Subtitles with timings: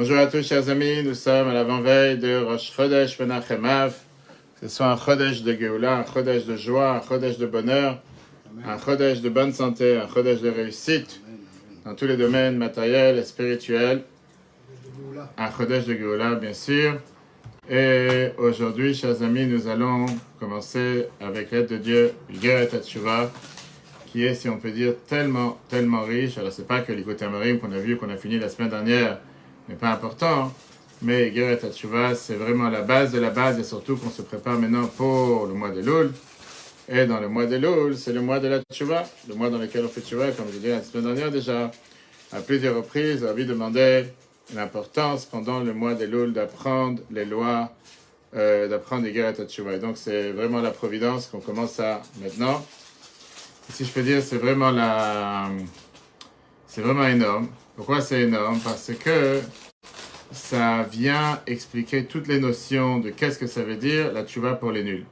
[0.00, 1.02] Bonjour à tous, chers amis.
[1.02, 3.94] Nous sommes à l'avant-veille de Rosh Chodesh Menachem Av.
[4.58, 8.00] Que ce soit un Chodesh de Géoula, un Chodesh de joie, un Chodesh de bonheur,
[8.66, 11.20] un Chodesh de bonne santé, un Chodesh de réussite
[11.84, 14.04] dans tous les domaines matériels et spirituels.
[15.36, 16.94] Un Chodesh de Géoula, bien sûr.
[17.68, 20.06] Et aujourd'hui, chers amis, nous allons
[20.38, 23.30] commencer avec l'aide de Dieu, Geret Hatshuva,
[24.06, 26.38] qui est, si on peut dire, tellement, tellement riche.
[26.38, 29.18] Alors, c'est pas que l'Ikotamarim qu'on a vu, qu'on a fini la semaine dernière,
[29.70, 30.52] mais pas important.
[31.02, 34.58] Mais Geret Hatshuva, c'est vraiment la base de la base et surtout qu'on se prépare
[34.58, 36.12] maintenant pour le mois de Loul.
[36.88, 39.58] Et dans le mois de Loul, c'est le mois de la Tshuva, le mois dans
[39.58, 41.70] lequel on fait Tshuva, comme je disais la semaine dernière déjà,
[42.32, 44.06] à plusieurs reprises, on a demandé
[44.54, 47.70] l'importance pendant le mois de Loul d'apprendre les lois,
[48.34, 49.74] euh, d'apprendre les Geret Hatshuva.
[49.74, 52.66] Et donc c'est vraiment la providence qu'on commence à maintenant.
[53.72, 55.48] Si je peux dire, c'est vraiment la...
[56.66, 57.48] C'est vraiment énorme.
[57.80, 58.60] Pourquoi c'est énorme?
[58.62, 59.40] Parce que
[60.30, 64.70] ça vient expliquer toutes les notions de qu'est-ce que ça veut dire la tuba pour
[64.70, 65.06] les nuls.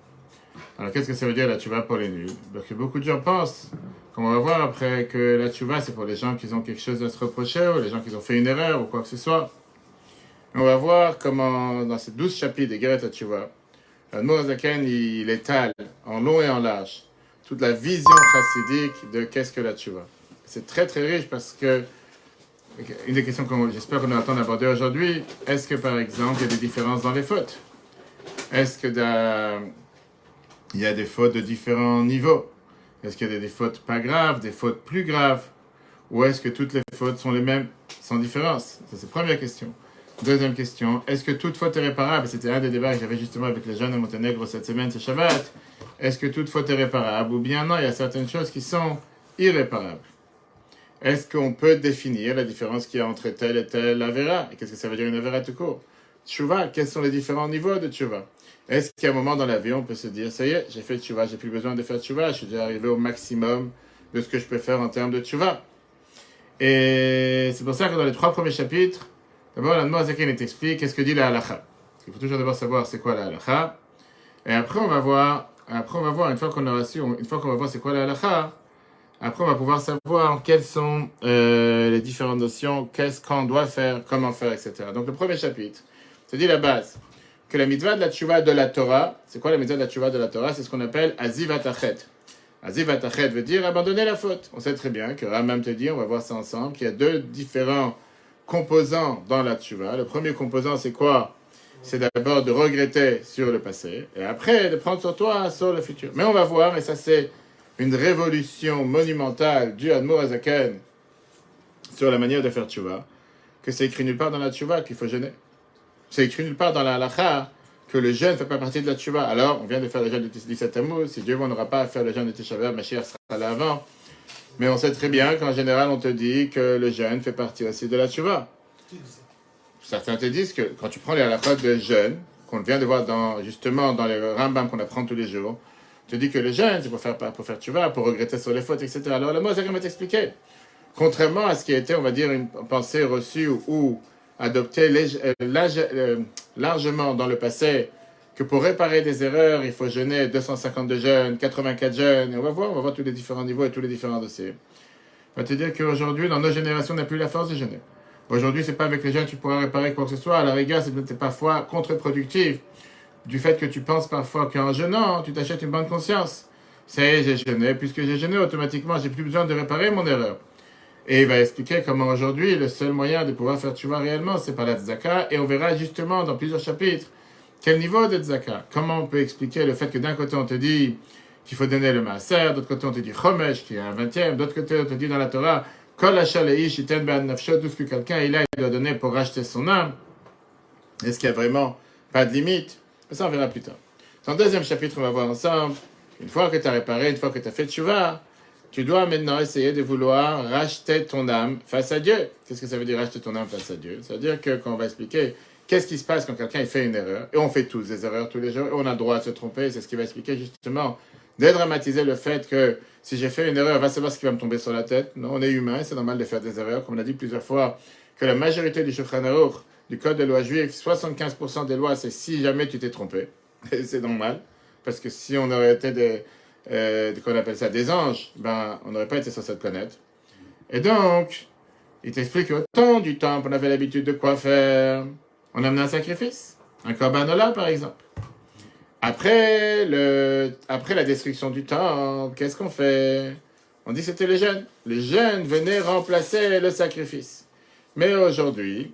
[0.79, 2.29] Alors qu'est-ce que ça veut dire la tuba pour les nuls?
[2.53, 3.71] Parce que beaucoup de gens pensent,
[4.15, 6.83] comme on va voir après, que la tuba c'est pour les gens qui ont quelque
[6.83, 9.09] chose à se reprocher ou les gens qui ont fait une erreur ou quoi que
[9.09, 9.51] ce soit.
[10.55, 13.49] On va voir comment dans ces douze chapitres des Geret Tuba,
[14.13, 15.73] Zaken il étale
[16.05, 17.05] en long et en large
[17.47, 20.07] toute la vision chassidique de qu'est-ce que la tuba.
[20.45, 21.83] C'est très très riche parce que
[23.07, 26.45] une des questions que j'espère qu'on attend d'aborder aujourd'hui, est-ce que par exemple il y
[26.45, 27.59] a des différences dans les fautes?
[28.53, 28.89] Est-ce que
[30.75, 32.51] il y a des fautes de différents niveaux?
[33.03, 35.45] Est-ce qu'il y a des fautes pas graves, des fautes plus graves?
[36.11, 37.69] Ou est-ce que toutes les fautes sont les mêmes,
[38.01, 38.81] sans différence?
[38.91, 39.73] C'est la première question.
[40.25, 42.27] Deuxième question, est-ce que toute faute est réparable?
[42.27, 44.99] C'était un des débats que j'avais justement avec les jeunes de Monténégro cette semaine, c'est
[44.99, 45.53] Shabbat.
[46.01, 48.61] Est-ce que toute faute est réparable Ou bien non, il y a certaines choses qui
[48.61, 48.99] sont
[49.39, 50.01] irréparables.
[51.01, 54.49] Est-ce qu'on peut définir la différence qu'il y a entre telle et telle Avera?
[54.53, 55.81] Et qu'est-ce que ça veut dire une Avera tout court?
[56.27, 58.27] Tchouva, quels sont les différents niveaux de Tchouva
[58.69, 60.83] Est-ce qu'à un moment dans la vie, on peut se dire, ça y est, j'ai
[60.83, 63.71] fait Tchouva, j'ai plus besoin de faire Tchouva, je suis déjà arrivé au maximum
[64.13, 65.63] de ce que je peux faire en termes de Tchouva
[66.61, 69.09] Et c'est pour ça que dans les trois premiers chapitres,
[69.55, 71.65] d'abord, la Noazakin explique qu'est-ce que dit la halacha.
[72.09, 73.79] Il faut toujours d'abord savoir c'est quoi la halacha.
[74.47, 77.25] Et après, on va voir, après, on va voir, une fois qu'on aura su, une
[77.25, 78.53] fois qu'on va voir c'est quoi la halacha,
[79.21, 84.03] après, on va pouvoir savoir quelles sont euh, les différentes notions, qu'est-ce qu'on doit faire,
[84.09, 84.73] comment faire, etc.
[84.95, 85.81] Donc, le premier chapitre,
[86.29, 86.99] c'est dit la base,
[87.49, 89.89] que la mitzvah de la tchouva de la Torah, c'est quoi la mitzvah de la
[89.89, 90.53] tchouva de la Torah?
[90.53, 91.97] C'est ce qu'on appelle azivatachet.
[92.63, 94.51] Azivatachet veut dire abandonner la faute.
[94.55, 96.91] On sait très bien que Ramam te dit, on va voir ça ensemble, qu'il y
[96.91, 97.97] a deux différents
[98.47, 99.97] composants dans la tchouva.
[99.97, 101.35] Le premier composant, c'est quoi?
[101.83, 105.81] C'est d'abord de regretter sur le passé, et après de prendre sur toi sur le
[105.81, 106.11] futur.
[106.15, 107.31] Mais on va voir, et ça c'est
[107.79, 110.79] une révolution monumentale du Admor Azaken
[111.95, 113.07] sur la manière de faire tchouva,
[113.63, 115.33] que c'est écrit nulle part dans la tchouva qu'il faut jeûner.
[116.11, 117.51] C'est écrit nulle part dans la halacha
[117.89, 119.23] que le jeûne ne fait pas partie de la tchouva.
[119.23, 121.09] Alors, on vient de faire le jeûne de 17 Tammuz.
[121.09, 123.51] Si Dieu on n'aura pas à faire le jeûne de Tisha B'Av, Mashiach sera là
[123.51, 123.85] avant.
[124.59, 127.65] Mais on sait très bien qu'en général, on te dit que le jeûne fait partie
[127.65, 128.49] aussi de la tchouva.
[129.83, 133.05] Certains te disent que quand tu prends les halachot de jeûne, qu'on vient de voir
[133.05, 135.59] dans, justement dans les Rambam qu'on apprend tous les jours,
[136.09, 138.53] te dis que le jeûne, c'est pour faire, pour faire tu vas, pour regretter sur
[138.53, 139.03] les fautes, etc.
[139.11, 140.31] Alors le c'est comme t'expliquer.
[140.97, 144.01] Contrairement à ce qui a été, on va dire, une pensée reçue ou,
[144.39, 146.17] adoptée euh, euh,
[146.57, 147.91] largement dans le passé,
[148.35, 152.51] que pour réparer des erreurs, il faut jeûner 252 jeunes, 84 jeunes, et on va
[152.51, 154.55] voir, on va voir tous les différents niveaux et tous les différents dossiers.
[155.37, 157.81] On va te dire qu'aujourd'hui, dans nos générations, on n'a plus la force de jeûner.
[158.31, 160.39] Aujourd'hui, c'est pas avec les jeunes que tu pourras réparer quoi que ce soit.
[160.39, 162.59] À la rigueur, c'est peut-être parfois contre-productif
[163.29, 166.47] du fait que tu penses parfois qu'en jeûnant, tu t'achètes une bonne conscience.
[166.87, 170.39] C'est j'ai jeûné, puisque j'ai jeûné, automatiquement, j'ai plus besoin de réparer mon erreur.
[171.07, 174.55] Et il va expliquer comment aujourd'hui, le seul moyen de pouvoir faire vois réellement, c'est
[174.57, 175.29] par la tzaka.
[175.31, 177.07] Et on verra justement dans plusieurs chapitres
[177.61, 178.67] quel niveau de tzaka.
[178.73, 180.97] Comment on peut expliquer le fait que d'un côté on te dit
[181.45, 184.37] qu'il faut donner le maaser, d'autre côté on te dit chomesh, qui est un vingtième,
[184.37, 185.65] d'autre côté on te dit dans la Torah,
[185.97, 189.69] kol ish iten tout ce que quelqu'un il a, il doit donner pour racheter son
[189.69, 189.93] âme.
[191.05, 191.77] Est-ce qu'il y a vraiment
[192.13, 192.79] pas de limite?
[193.11, 193.77] Mais ça, on verra plus tard.
[194.27, 195.75] Dans le deuxième chapitre, on va voir ensemble,
[196.21, 198.23] une fois que tu as réparé, une fois que tu as fait tchouva,
[198.71, 202.29] tu dois maintenant essayer de vouloir racheter ton âme face à Dieu.
[202.47, 204.01] Qu'est-ce que ça veut dire racheter ton âme face à Dieu?
[204.03, 205.35] Ça veut dire que quand on va expliquer
[205.67, 208.29] qu'est-ce qui se passe quand quelqu'un fait une erreur, et on fait tous des erreurs
[208.29, 210.03] tous les jours, et on a le droit de se tromper, c'est ce qui va
[210.03, 210.99] expliquer justement,
[211.39, 214.39] dédramatiser le fait que si j'ai fait une erreur, va savoir ce qui va me
[214.39, 215.13] tomber sur la tête.
[215.17, 217.43] Non, on est humain, c'est normal de faire des erreurs, comme on a dit plusieurs
[217.43, 217.79] fois,
[218.19, 219.25] que la majorité du Shulchan
[219.89, 223.29] du code de loi juive, 75% des lois, c'est si jamais tu t'es trompé.
[223.85, 224.41] c'est normal.
[224.85, 226.25] Parce que si on aurait été des,
[226.71, 229.99] euh, qu'on appelle ça des anges, ben, on n'aurait pas été sur cette planète.
[230.71, 231.49] Et donc,
[232.05, 235.07] il t'explique au temps du temple, on avait l'habitude de quoi faire
[235.55, 238.05] On amenait un sacrifice, un corbanola par exemple.
[239.01, 243.37] Après, le, après la destruction du temple, qu'est-ce qu'on fait?
[243.87, 244.67] On dit que c'était les jeunes.
[244.85, 247.47] Les jeunes venaient remplacer le sacrifice.
[247.97, 248.93] Mais aujourd'hui,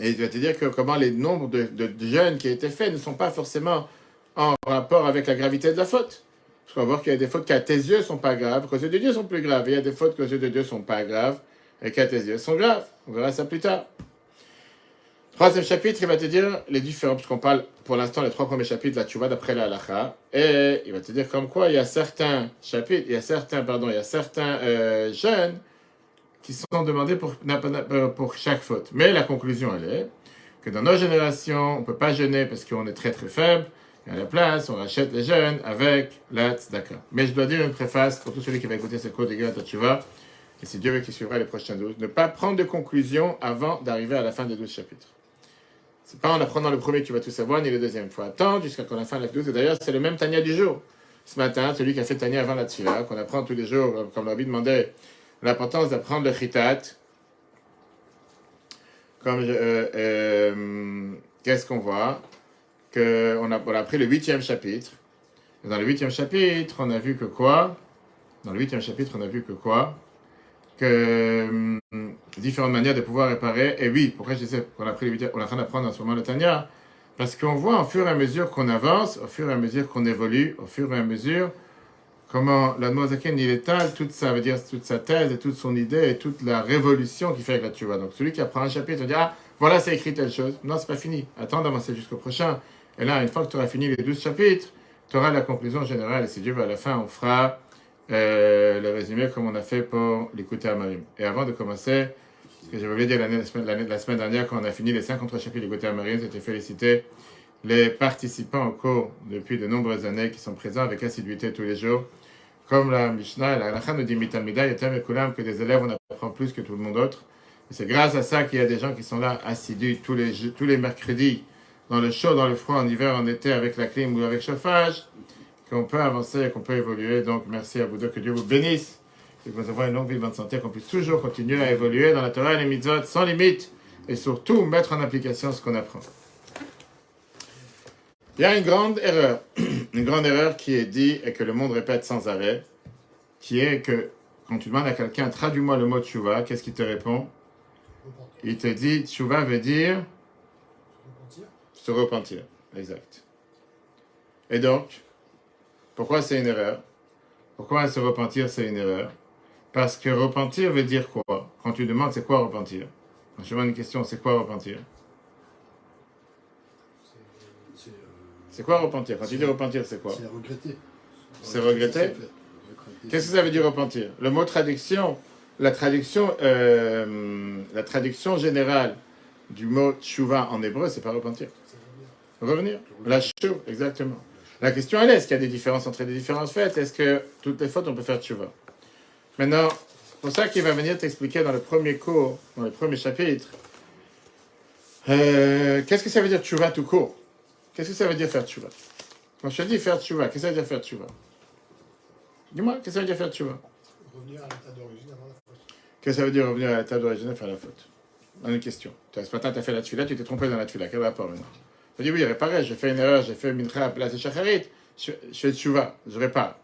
[0.00, 2.98] et je vais te dire que comment les nombres de, jeunes qui étaient faits ne
[2.98, 3.88] sont pas forcément
[4.36, 6.22] en rapport avec la gravité de la faute.
[6.64, 8.36] Parce qu'on va voir qu'il y a des fautes qui à tes yeux sont pas
[8.36, 9.68] graves, qu'aux yeux de Dieu sont plus graves.
[9.68, 11.40] Et il y a des fautes qu'aux yeux de Dieu sont pas graves
[11.82, 12.86] et qu'à tes yeux sont graves.
[13.08, 13.86] On verra ça plus tard.
[15.34, 18.48] Troisième chapitre, il va te dire les différents, parce qu'on parle pour l'instant les trois
[18.48, 21.68] premiers chapitres de la Tchouva d'après la halacha, et il va te dire comme quoi
[21.68, 25.12] il y a certains chapitres, il y a certains, pardon, il y a certains euh,
[25.12, 25.54] jeunes
[26.48, 27.34] qui sont demandés pour,
[28.16, 28.88] pour chaque faute.
[28.94, 30.08] Mais la conclusion, elle est
[30.62, 33.66] que dans nos générations, on ne peut pas jeûner parce qu'on est très très faible,
[34.06, 36.94] et à la place, on rachète les jeunes avec la tzedaka.
[37.12, 39.32] Mais je dois dire une préface pour tout celui qui va écouter ce cours de
[39.34, 40.00] Gila Tchouva,
[40.62, 44.16] et c'est Dieu qui suivra les prochains douze, ne pas prendre de conclusion avant d'arriver
[44.16, 45.08] à la fin des douze chapitres.
[46.06, 48.08] C'est pas en apprenant le premier que tu vas tout savoir, ni le deuxième.
[48.08, 49.50] Faut attendre jusqu'à qu'on a fin la 12.
[49.50, 50.80] Et d'ailleurs, c'est le même Tania du jour.
[51.26, 54.10] Ce matin, celui qui a fait Tania avant la Tfila, qu'on apprend tous les jours,
[54.14, 54.94] comme l'Abi demandait,
[55.42, 56.82] l'importance d'apprendre le Chitat.
[59.22, 61.12] Comme euh, euh,
[61.42, 62.22] qu'est-ce qu'on voit
[62.92, 64.92] que on a, on a pris le huitième chapitre.
[65.64, 67.76] Dans le huitième chapitre, on a vu que quoi?
[68.44, 69.98] Dans le huitième chapitre, on a vu que quoi?
[70.78, 71.80] Que hum,
[72.36, 73.76] différentes manières de pouvoir réparer.
[73.78, 75.92] Et oui, pourquoi je disais qu'on a pris le on est en train d'apprendre en
[75.92, 76.68] ce moment le Tanya?
[77.16, 79.88] Parce qu'on voit au fur et à mesure qu'on avance, au fur et à mesure
[79.88, 81.50] qu'on évolue, au fur et à mesure
[82.30, 86.10] comment l'Admozaken il étale toute ça veut dire toute sa thèse et toute son idée
[86.10, 87.98] et toute la révolution qu'il fait avec la tuva.
[87.98, 90.54] Donc celui qui apprend un chapitre dit ah voilà c'est écrit telle chose.
[90.64, 91.26] Non c'est pas fini.
[91.40, 92.60] Attends d'avancer jusqu'au prochain.
[92.98, 94.68] Et là une fois que tu auras fini les douze chapitres,
[95.08, 97.58] tu auras la conclusion générale et si Dieu veut à la fin on fera
[98.10, 101.00] euh, le résumé comme on a fait pour l'écouter à Marim.
[101.18, 102.08] Et avant de commencer,
[102.64, 105.02] ce que je voulais dire la semaine, la semaine dernière, quand on a fini les
[105.02, 107.04] 53 chapitres d'écouter à Marim, c'était féliciter
[107.64, 111.76] les participants au cours depuis de nombreuses années qui sont présents avec assiduité tous les
[111.76, 112.04] jours.
[112.68, 116.60] Comme la Mishnah, la Halakha nous dit Mitamida, que des élèves, on apprend plus que
[116.60, 117.24] tout le monde autre.
[117.70, 120.32] C'est grâce à ça qu'il y a des gens qui sont là assidus tous les,
[120.56, 121.44] tous les mercredis,
[121.90, 124.42] dans le chaud, dans le froid, en hiver, en été, avec la clim ou avec
[124.42, 125.06] chauffage
[125.70, 127.22] qu'on peut avancer et qu'on peut évoluer.
[127.22, 128.98] Donc, merci à vous deux, que Dieu vous bénisse,
[129.44, 132.22] que vous ayez une longue vie, bonne santé, qu'on puisse toujours continuer à évoluer dans
[132.22, 133.70] la Torah et les mitzvot sans limite,
[134.08, 136.00] et surtout mettre en application ce qu'on apprend.
[138.38, 139.40] Il y a une grande erreur,
[139.92, 142.64] une grande erreur qui est dit et que le monde répète sans arrêt,
[143.40, 144.10] qui est que
[144.46, 147.26] quand tu demandes à quelqu'un, traduis-moi le mot tchouva, qu'est-ce qu'il te répond?
[148.44, 150.04] Il te dit, tchouva veut dire
[151.74, 152.44] se repentir.
[152.76, 153.24] Exact.
[154.50, 155.02] Et donc,
[155.96, 156.80] pourquoi c'est une erreur?
[157.56, 159.10] Pourquoi se repentir, c'est une erreur?
[159.72, 161.50] Parce que repentir veut dire quoi?
[161.62, 162.86] Quand tu demandes, c'est quoi repentir?
[163.36, 164.78] Quand je demande une question, c'est quoi repentir?
[168.58, 170.76] C'est quoi repentir Quand tu dis repentir, c'est quoi C'est regretter.
[171.44, 172.10] C'est regretter
[173.08, 175.16] Qu'est-ce que ça veut dire repentir Le mot traduction,
[175.60, 178.96] la traduction, euh, la traduction générale
[179.50, 181.46] du mot tshuva en hébreu, c'est pas repentir.
[182.42, 182.80] Revenir.
[183.06, 184.18] La chou, exactement.
[184.60, 186.92] La question elle est, est-ce qu'il y a des différences entre les différentes fêtes Est-ce
[186.92, 188.52] que toutes les fautes, on peut faire tchouva
[189.38, 192.96] Maintenant, c'est pour ça qu'il va venir t'expliquer dans le premier cours, dans le premier
[192.96, 193.46] chapitre,
[195.08, 197.14] euh, qu'est-ce que ça veut dire tchouva tout court
[197.78, 198.66] Qu'est-ce que ça veut dire faire tchouva?
[199.40, 201.06] Quand je te dis faire tchouva, qu'est-ce que ça veut dire faire tchouva?
[202.50, 203.56] Dis-moi, qu'est-ce que ça veut dire faire tchouva?
[204.12, 205.60] Revenir à l'état d'origine avant la faute.
[206.00, 207.88] Qu'est-ce que ça veut dire revenir à l'état d'origine et faire la faute?
[208.44, 208.92] Une question.
[209.14, 210.88] Ce matin, tu as fait la tchouva, tu t'es trompé dans la tchouva.
[210.88, 211.46] Quel rapport maintenant?
[212.00, 214.64] Je dis oui, réparer, j'ai fait une erreur, j'ai fait mincha à place de shacharit,
[214.96, 216.58] je, fais tchouva, je répare.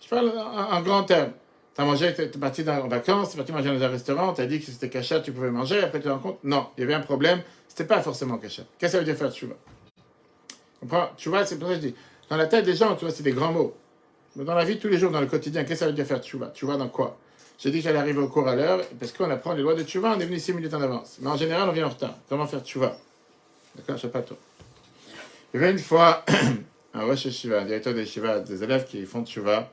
[0.00, 1.30] Je parle en, grand terme.
[1.76, 3.88] Tu as mangé, tu es parti dans, en vacances, tu es parti manger dans un
[3.88, 6.42] restaurant, tu as dit que c'était cachet, tu pouvais manger, après tu te rends compte,
[6.42, 8.64] non, il y avait un problème, c'était pas forcément cachet.
[8.80, 9.54] Qu'est-ce que ça veut dire faire tchouva?
[10.80, 11.10] Comprends?
[11.16, 11.94] Tchouva, c'est pour ça que je dis,
[12.30, 13.74] dans la tête des gens, tu vois, c'est des grands mots.
[14.36, 16.06] Mais dans la vie, tous les jours, dans le quotidien, qu'est-ce que ça veut dire
[16.06, 17.18] faire tchouva Tchouva dans quoi?
[17.58, 19.82] J'ai dit que j'allais arriver au cours à l'heure, parce qu'on apprend les lois de
[19.82, 21.18] tchouva, on est venu 6 minutes en avance.
[21.20, 22.14] Mais en général, on vient en retard.
[22.28, 22.96] Comment faire tchouva
[23.74, 24.36] D'accord Je sais pas toi.
[25.52, 26.24] Il y avait une fois
[26.94, 29.70] un Rosh Yeshiva, un directeur des Yeshiva, des élèves qui font Tshuva,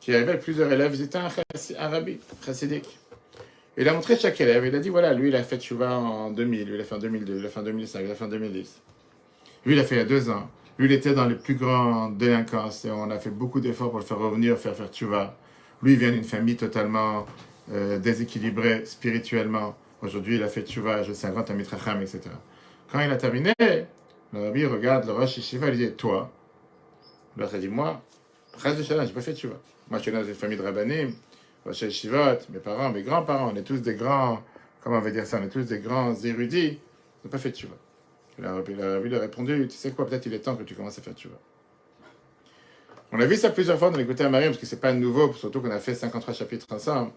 [0.00, 2.04] qui avait plusieurs élèves, ils étaient un, un
[2.44, 2.98] chassidique.
[3.76, 6.30] Il a montré chaque élève, il a dit voilà, lui il a fait Tshuva en
[6.30, 8.24] 2000, lui il a fait en 2002, il a fait en 2005, il a fait
[8.24, 8.80] en 2010.
[9.64, 10.48] Lui il a fait il y a deux ans.
[10.78, 14.00] Lui il était dans les plus grandes délinquances et on a fait beaucoup d'efforts pour
[14.00, 15.36] le faire revenir, faire faire Tshuva.
[15.82, 17.26] Lui il vient d'une famille totalement
[17.72, 19.76] euh, déséquilibrée spirituellement.
[20.00, 22.20] Aujourd'hui il a fait Tshuva, je sais, un grand Amitracham, etc.
[22.90, 26.30] Quand il a terminé, le rabbi regarde le Rosh Yeshiva, il dit Toi?
[27.36, 28.02] L'autre a dit Moi,
[28.52, 29.56] Prince de j'ai pas fait Tshuva.
[29.90, 31.12] Moi, je suis dans une famille de rabbinim.
[31.64, 34.42] Rosh Shivot, mes parents, mes grands-parents, on est tous des grands,
[34.82, 36.78] comment on va dire ça, on est tous des grands érudits, ils
[37.24, 37.76] n'ont pas fait Tchouva.
[38.38, 38.62] Il a,
[39.04, 41.14] il a, répondu, tu sais quoi, peut-être il est temps que tu commences à faire
[41.14, 41.36] Tchouva.
[43.12, 45.32] On a vu ça plusieurs fois dans l'écouter à Marie, parce que c'est pas nouveau,
[45.34, 47.12] surtout qu'on a fait 53 chapitres ensemble,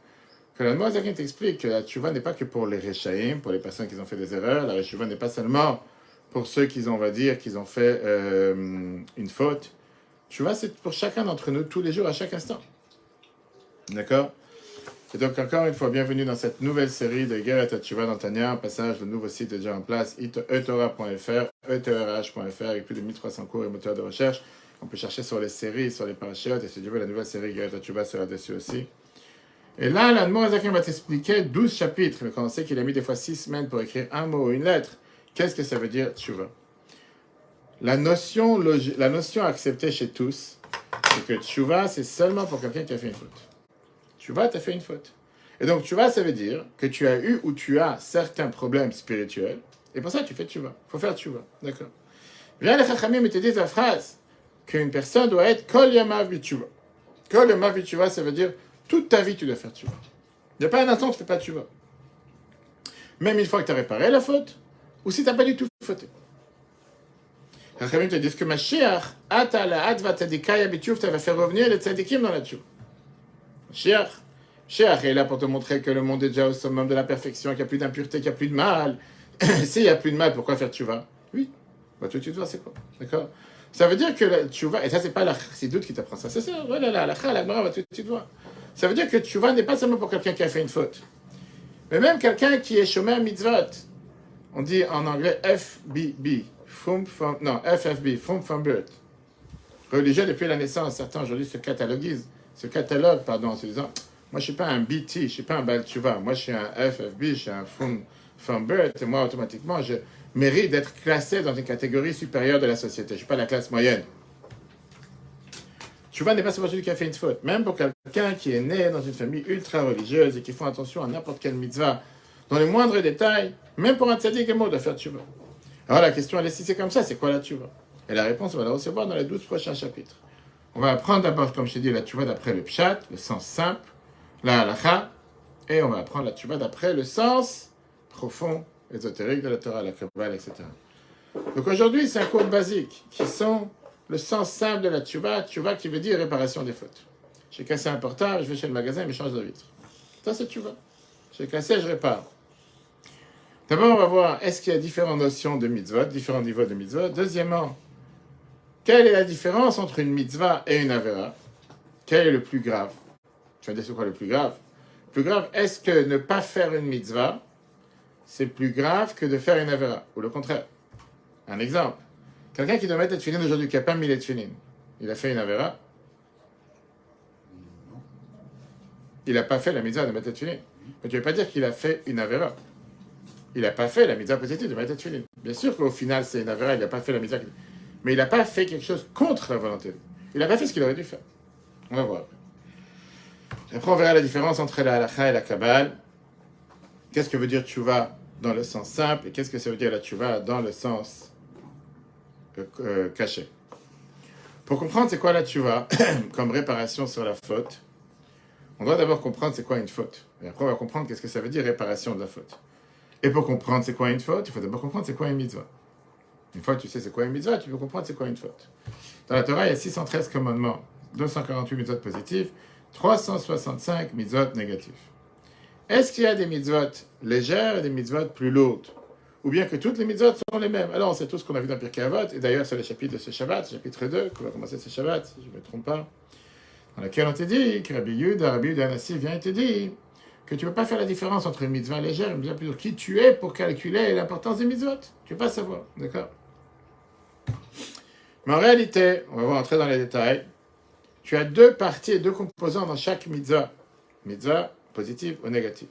[0.58, 3.60] que la Moazakin t'explique que la Tchouva n'est pas que pour les Rechaïm, pour les
[3.60, 5.82] personnes qui ont fait des erreurs, la Tchouva n'est pas seulement
[6.32, 9.72] pour ceux qui ont, on va dire, qu'ils ont fait euh, une faute.
[10.30, 12.60] Tchouva, c'est pour chacun d'entre nous, tous les jours, à chaque instant.
[13.90, 14.34] D'accord?
[15.16, 18.18] Et donc, encore une fois, bienvenue dans cette nouvelle série de Guerre et Tchouva dans
[18.18, 23.00] Tania, un passage, le nouveau site est déjà en place, etora.fr, etorh.fr, avec plus de
[23.00, 24.44] 1300 cours et moteurs de recherche.
[24.82, 27.26] On peut chercher sur les séries, sur les parachutes, et si tu veux, la nouvelle
[27.26, 28.88] série Guerre et Tchouva sera dessus aussi.
[29.80, 33.02] Et là, l'Admorazakin va t'expliquer 12 chapitres, mais quand on sait qu'il a mis des
[33.02, 34.98] fois 6 semaines pour écrire un mot ou une lettre,
[35.34, 36.50] qu'est-ce que ça veut dire tchouva
[37.80, 38.60] la notion,
[39.46, 40.58] acceptée chez tous,
[41.14, 43.55] c'est que tchouva, c'est seulement pour quelqu'un qui a fait une faute.
[44.26, 45.14] Tchouva, tu as fait une faute.
[45.60, 48.92] Et donc, tchouva, ça veut dire que tu as eu ou tu as certains problèmes
[48.92, 49.60] spirituels,
[49.94, 50.74] et pour ça, tu fais tchouva.
[50.88, 51.46] Il faut faire tchouva.
[51.62, 51.90] D'accord
[52.60, 54.18] Viens les chachamim te disent la phrase
[54.66, 56.66] qu'une personne doit être kol yamav tchouva.
[57.30, 58.54] Kol yamav tchouva, ça veut dire
[58.88, 59.94] toute ta vie, tu dois faire tchouva.
[60.60, 61.68] Il n'y a pas un instant tu ne fais pas tchouva.
[63.20, 64.58] Même une fois que tu as réparé la faute,
[65.06, 66.08] ou si tu n'as pas du tout fauté.
[67.80, 71.78] Rachamim te disent que Mashiach, Ata la Adva Tzadikaya Bitchouf, tu vas faire revenir les
[71.78, 72.62] Tzadikim dans la Tchouf.
[73.76, 74.08] Mashiach,
[74.70, 77.04] Mashiach est là pour te montrer que le monde est déjà au summum de la
[77.04, 78.98] perfection, qu'il n'y a plus d'impureté, qu'il n'y a plus de mal.
[79.66, 81.50] S'il n'y a plus de mal, pourquoi faire Tchouva Oui,
[82.00, 82.74] va tout de suite c'est quoi?
[83.02, 83.30] D'accord?
[83.74, 86.30] Ça veut dire que la Tchouva, et ça c'est pas la doute qui t'apprend ça,
[86.30, 88.28] c'est ça, voilà, la la la va tout de suite voir.
[88.76, 91.02] Ça veut dire que Tchouva n'est pas seulement pour quelqu'un qui a fait une faute,
[91.92, 93.72] mais même quelqu'un qui est chômeur mitzvot.
[94.54, 98.94] On dit en anglais FBB, from, from, non, FFB, From from Birth.
[99.92, 103.92] Religieux depuis la naissance, certains aujourd'hui se cataloguisent, se cataloguent, pardon, en se disant
[104.32, 106.42] Moi, je ne suis pas un BT, je ne suis pas un Balchuva, moi, je
[106.42, 109.96] suis un FFB, je suis un Birth, et moi, automatiquement, je
[110.34, 113.10] mérite d'être classé dans une catégorie supérieure de la société.
[113.10, 114.04] Je ne suis pas la classe moyenne.
[116.12, 117.44] Tchouva n'est pas seulement celui qui a fait une faute.
[117.44, 121.04] Même pour quelqu'un qui est né dans une famille ultra religieuse et qui font attention
[121.04, 122.02] à n'importe quelle mitzvah,
[122.50, 125.20] dans les moindres détails, même pour un tzaddik, mot de faire tchouva.
[125.90, 127.70] Alors la question, elle est si c'est comme ça, c'est quoi la tchouva
[128.08, 130.16] Et la réponse, on va la recevoir dans les 12 prochains chapitres.
[130.76, 133.46] On va apprendre d'abord, comme je t'ai dit, la tchouva d'après le pshat, le sens
[133.46, 133.90] simple,
[134.44, 135.10] la halacha,
[135.70, 137.70] et on va apprendre la tchouva d'après le sens
[138.10, 140.52] profond, ésotérique de la Torah, la Kabbalah, etc.
[141.56, 143.70] Donc aujourd'hui, c'est un cours basique qui sont
[144.10, 147.06] le sens simple de la tchouva, tchouva qui veut dire réparation des fautes.
[147.52, 149.66] J'ai cassé un portable, je vais chez le magasin je change de vitre.
[150.24, 150.76] Ça, c'est tchouva.
[151.38, 152.26] J'ai cassé, je répare.
[153.70, 156.74] D'abord, on va voir est-ce qu'il y a différentes notions de mitzvot, différents niveaux de
[156.74, 157.10] mitzvot?
[157.10, 157.78] Deuxièmement,
[158.86, 161.36] quelle est la différence entre une mitzvah et une avera
[162.06, 162.94] Quel est le plus grave?
[163.60, 164.56] Tu vas dire c'est quoi le plus grave?
[165.08, 167.44] Le plus grave, est-ce que ne pas faire une mitzvah,
[168.26, 170.66] c'est plus grave que de faire une avera Ou le contraire?
[171.48, 171.98] Un exemple.
[172.54, 174.50] Quelqu'un qui doit mettre le aujourd'hui, qui n'a pas mis les tefillin,
[175.02, 175.80] il a fait une avera
[179.26, 180.60] Il n'a pas fait la mitzvah de mettre le Mais
[181.10, 182.56] tu ne veux pas dire qu'il a fait une avera.
[183.56, 185.22] Il n'a pas fait la mitzvah positive de mettre le tefillin.
[185.44, 187.40] Bien sûr qu'au final, c'est une avera, il n'a pas fait la mitzvah.
[188.06, 189.96] Mais il n'a pas fait quelque chose contre la volonté.
[190.36, 191.20] Il n'a pas fait ce qu'il aurait dû faire.
[191.90, 192.26] On va voir.
[193.74, 195.98] Après, on verra la différence entre la halacha et la kabbale.
[197.12, 199.90] Qu'est-ce que veut dire tchouva dans le sens simple et qu'est-ce que ça veut dire
[199.90, 201.32] la tchouva dans le sens
[202.80, 203.50] euh, caché?
[204.66, 205.88] Pour comprendre c'est quoi la tchouva
[206.34, 207.82] comme réparation sur la faute,
[208.80, 210.28] on doit d'abord comprendre c'est quoi une faute.
[210.44, 212.60] Et après, on va comprendre qu'est-ce que ça veut dire réparation de la faute.
[213.24, 215.66] Et pour comprendre c'est quoi une faute, il faut d'abord comprendre c'est quoi une mitzvah.
[216.56, 218.38] Une fois que tu sais c'est quoi une mitzvah, tu peux comprendre c'est quoi une
[218.38, 218.70] faute.
[219.28, 220.82] Dans la Torah, il y a 613 commandements,
[221.16, 222.48] 248 mitzvot positifs,
[222.94, 224.94] 365 mitzvot négatifs.
[225.90, 228.88] Est-ce qu'il y a des mitzvot légères et des mitzvot plus lourdes?
[229.44, 230.90] Ou bien que toutes les mitzvot sont les mêmes?
[230.92, 232.82] Alors, on sait tout ce qu'on a vu dans Pirkei Avot, et d'ailleurs, c'est le
[232.82, 235.62] chapitre de ce Shabbat, chapitre 2, qu'on va commencer ce Shabbat, si je ne me
[235.62, 236.10] trompe pas,
[236.98, 239.92] dans lequel on te dit que Rabbi Yud, Rabbi Yud Anassi vient et te dit
[240.48, 242.56] que tu ne peux pas faire la différence entre une mitzvah légère et une mitzvah
[242.56, 242.80] plus lourde.
[242.80, 244.98] Qui tu es pour calculer l'importance des mitzvot?
[245.26, 246.30] Tu ne peux pas savoir, d'accord?
[248.46, 250.46] Mais en réalité, on va voir entrer dans les détails,
[251.24, 253.72] tu as deux parties et deux composants dans chaque mitzvah.
[254.26, 255.88] Mitzvah positive ou négative.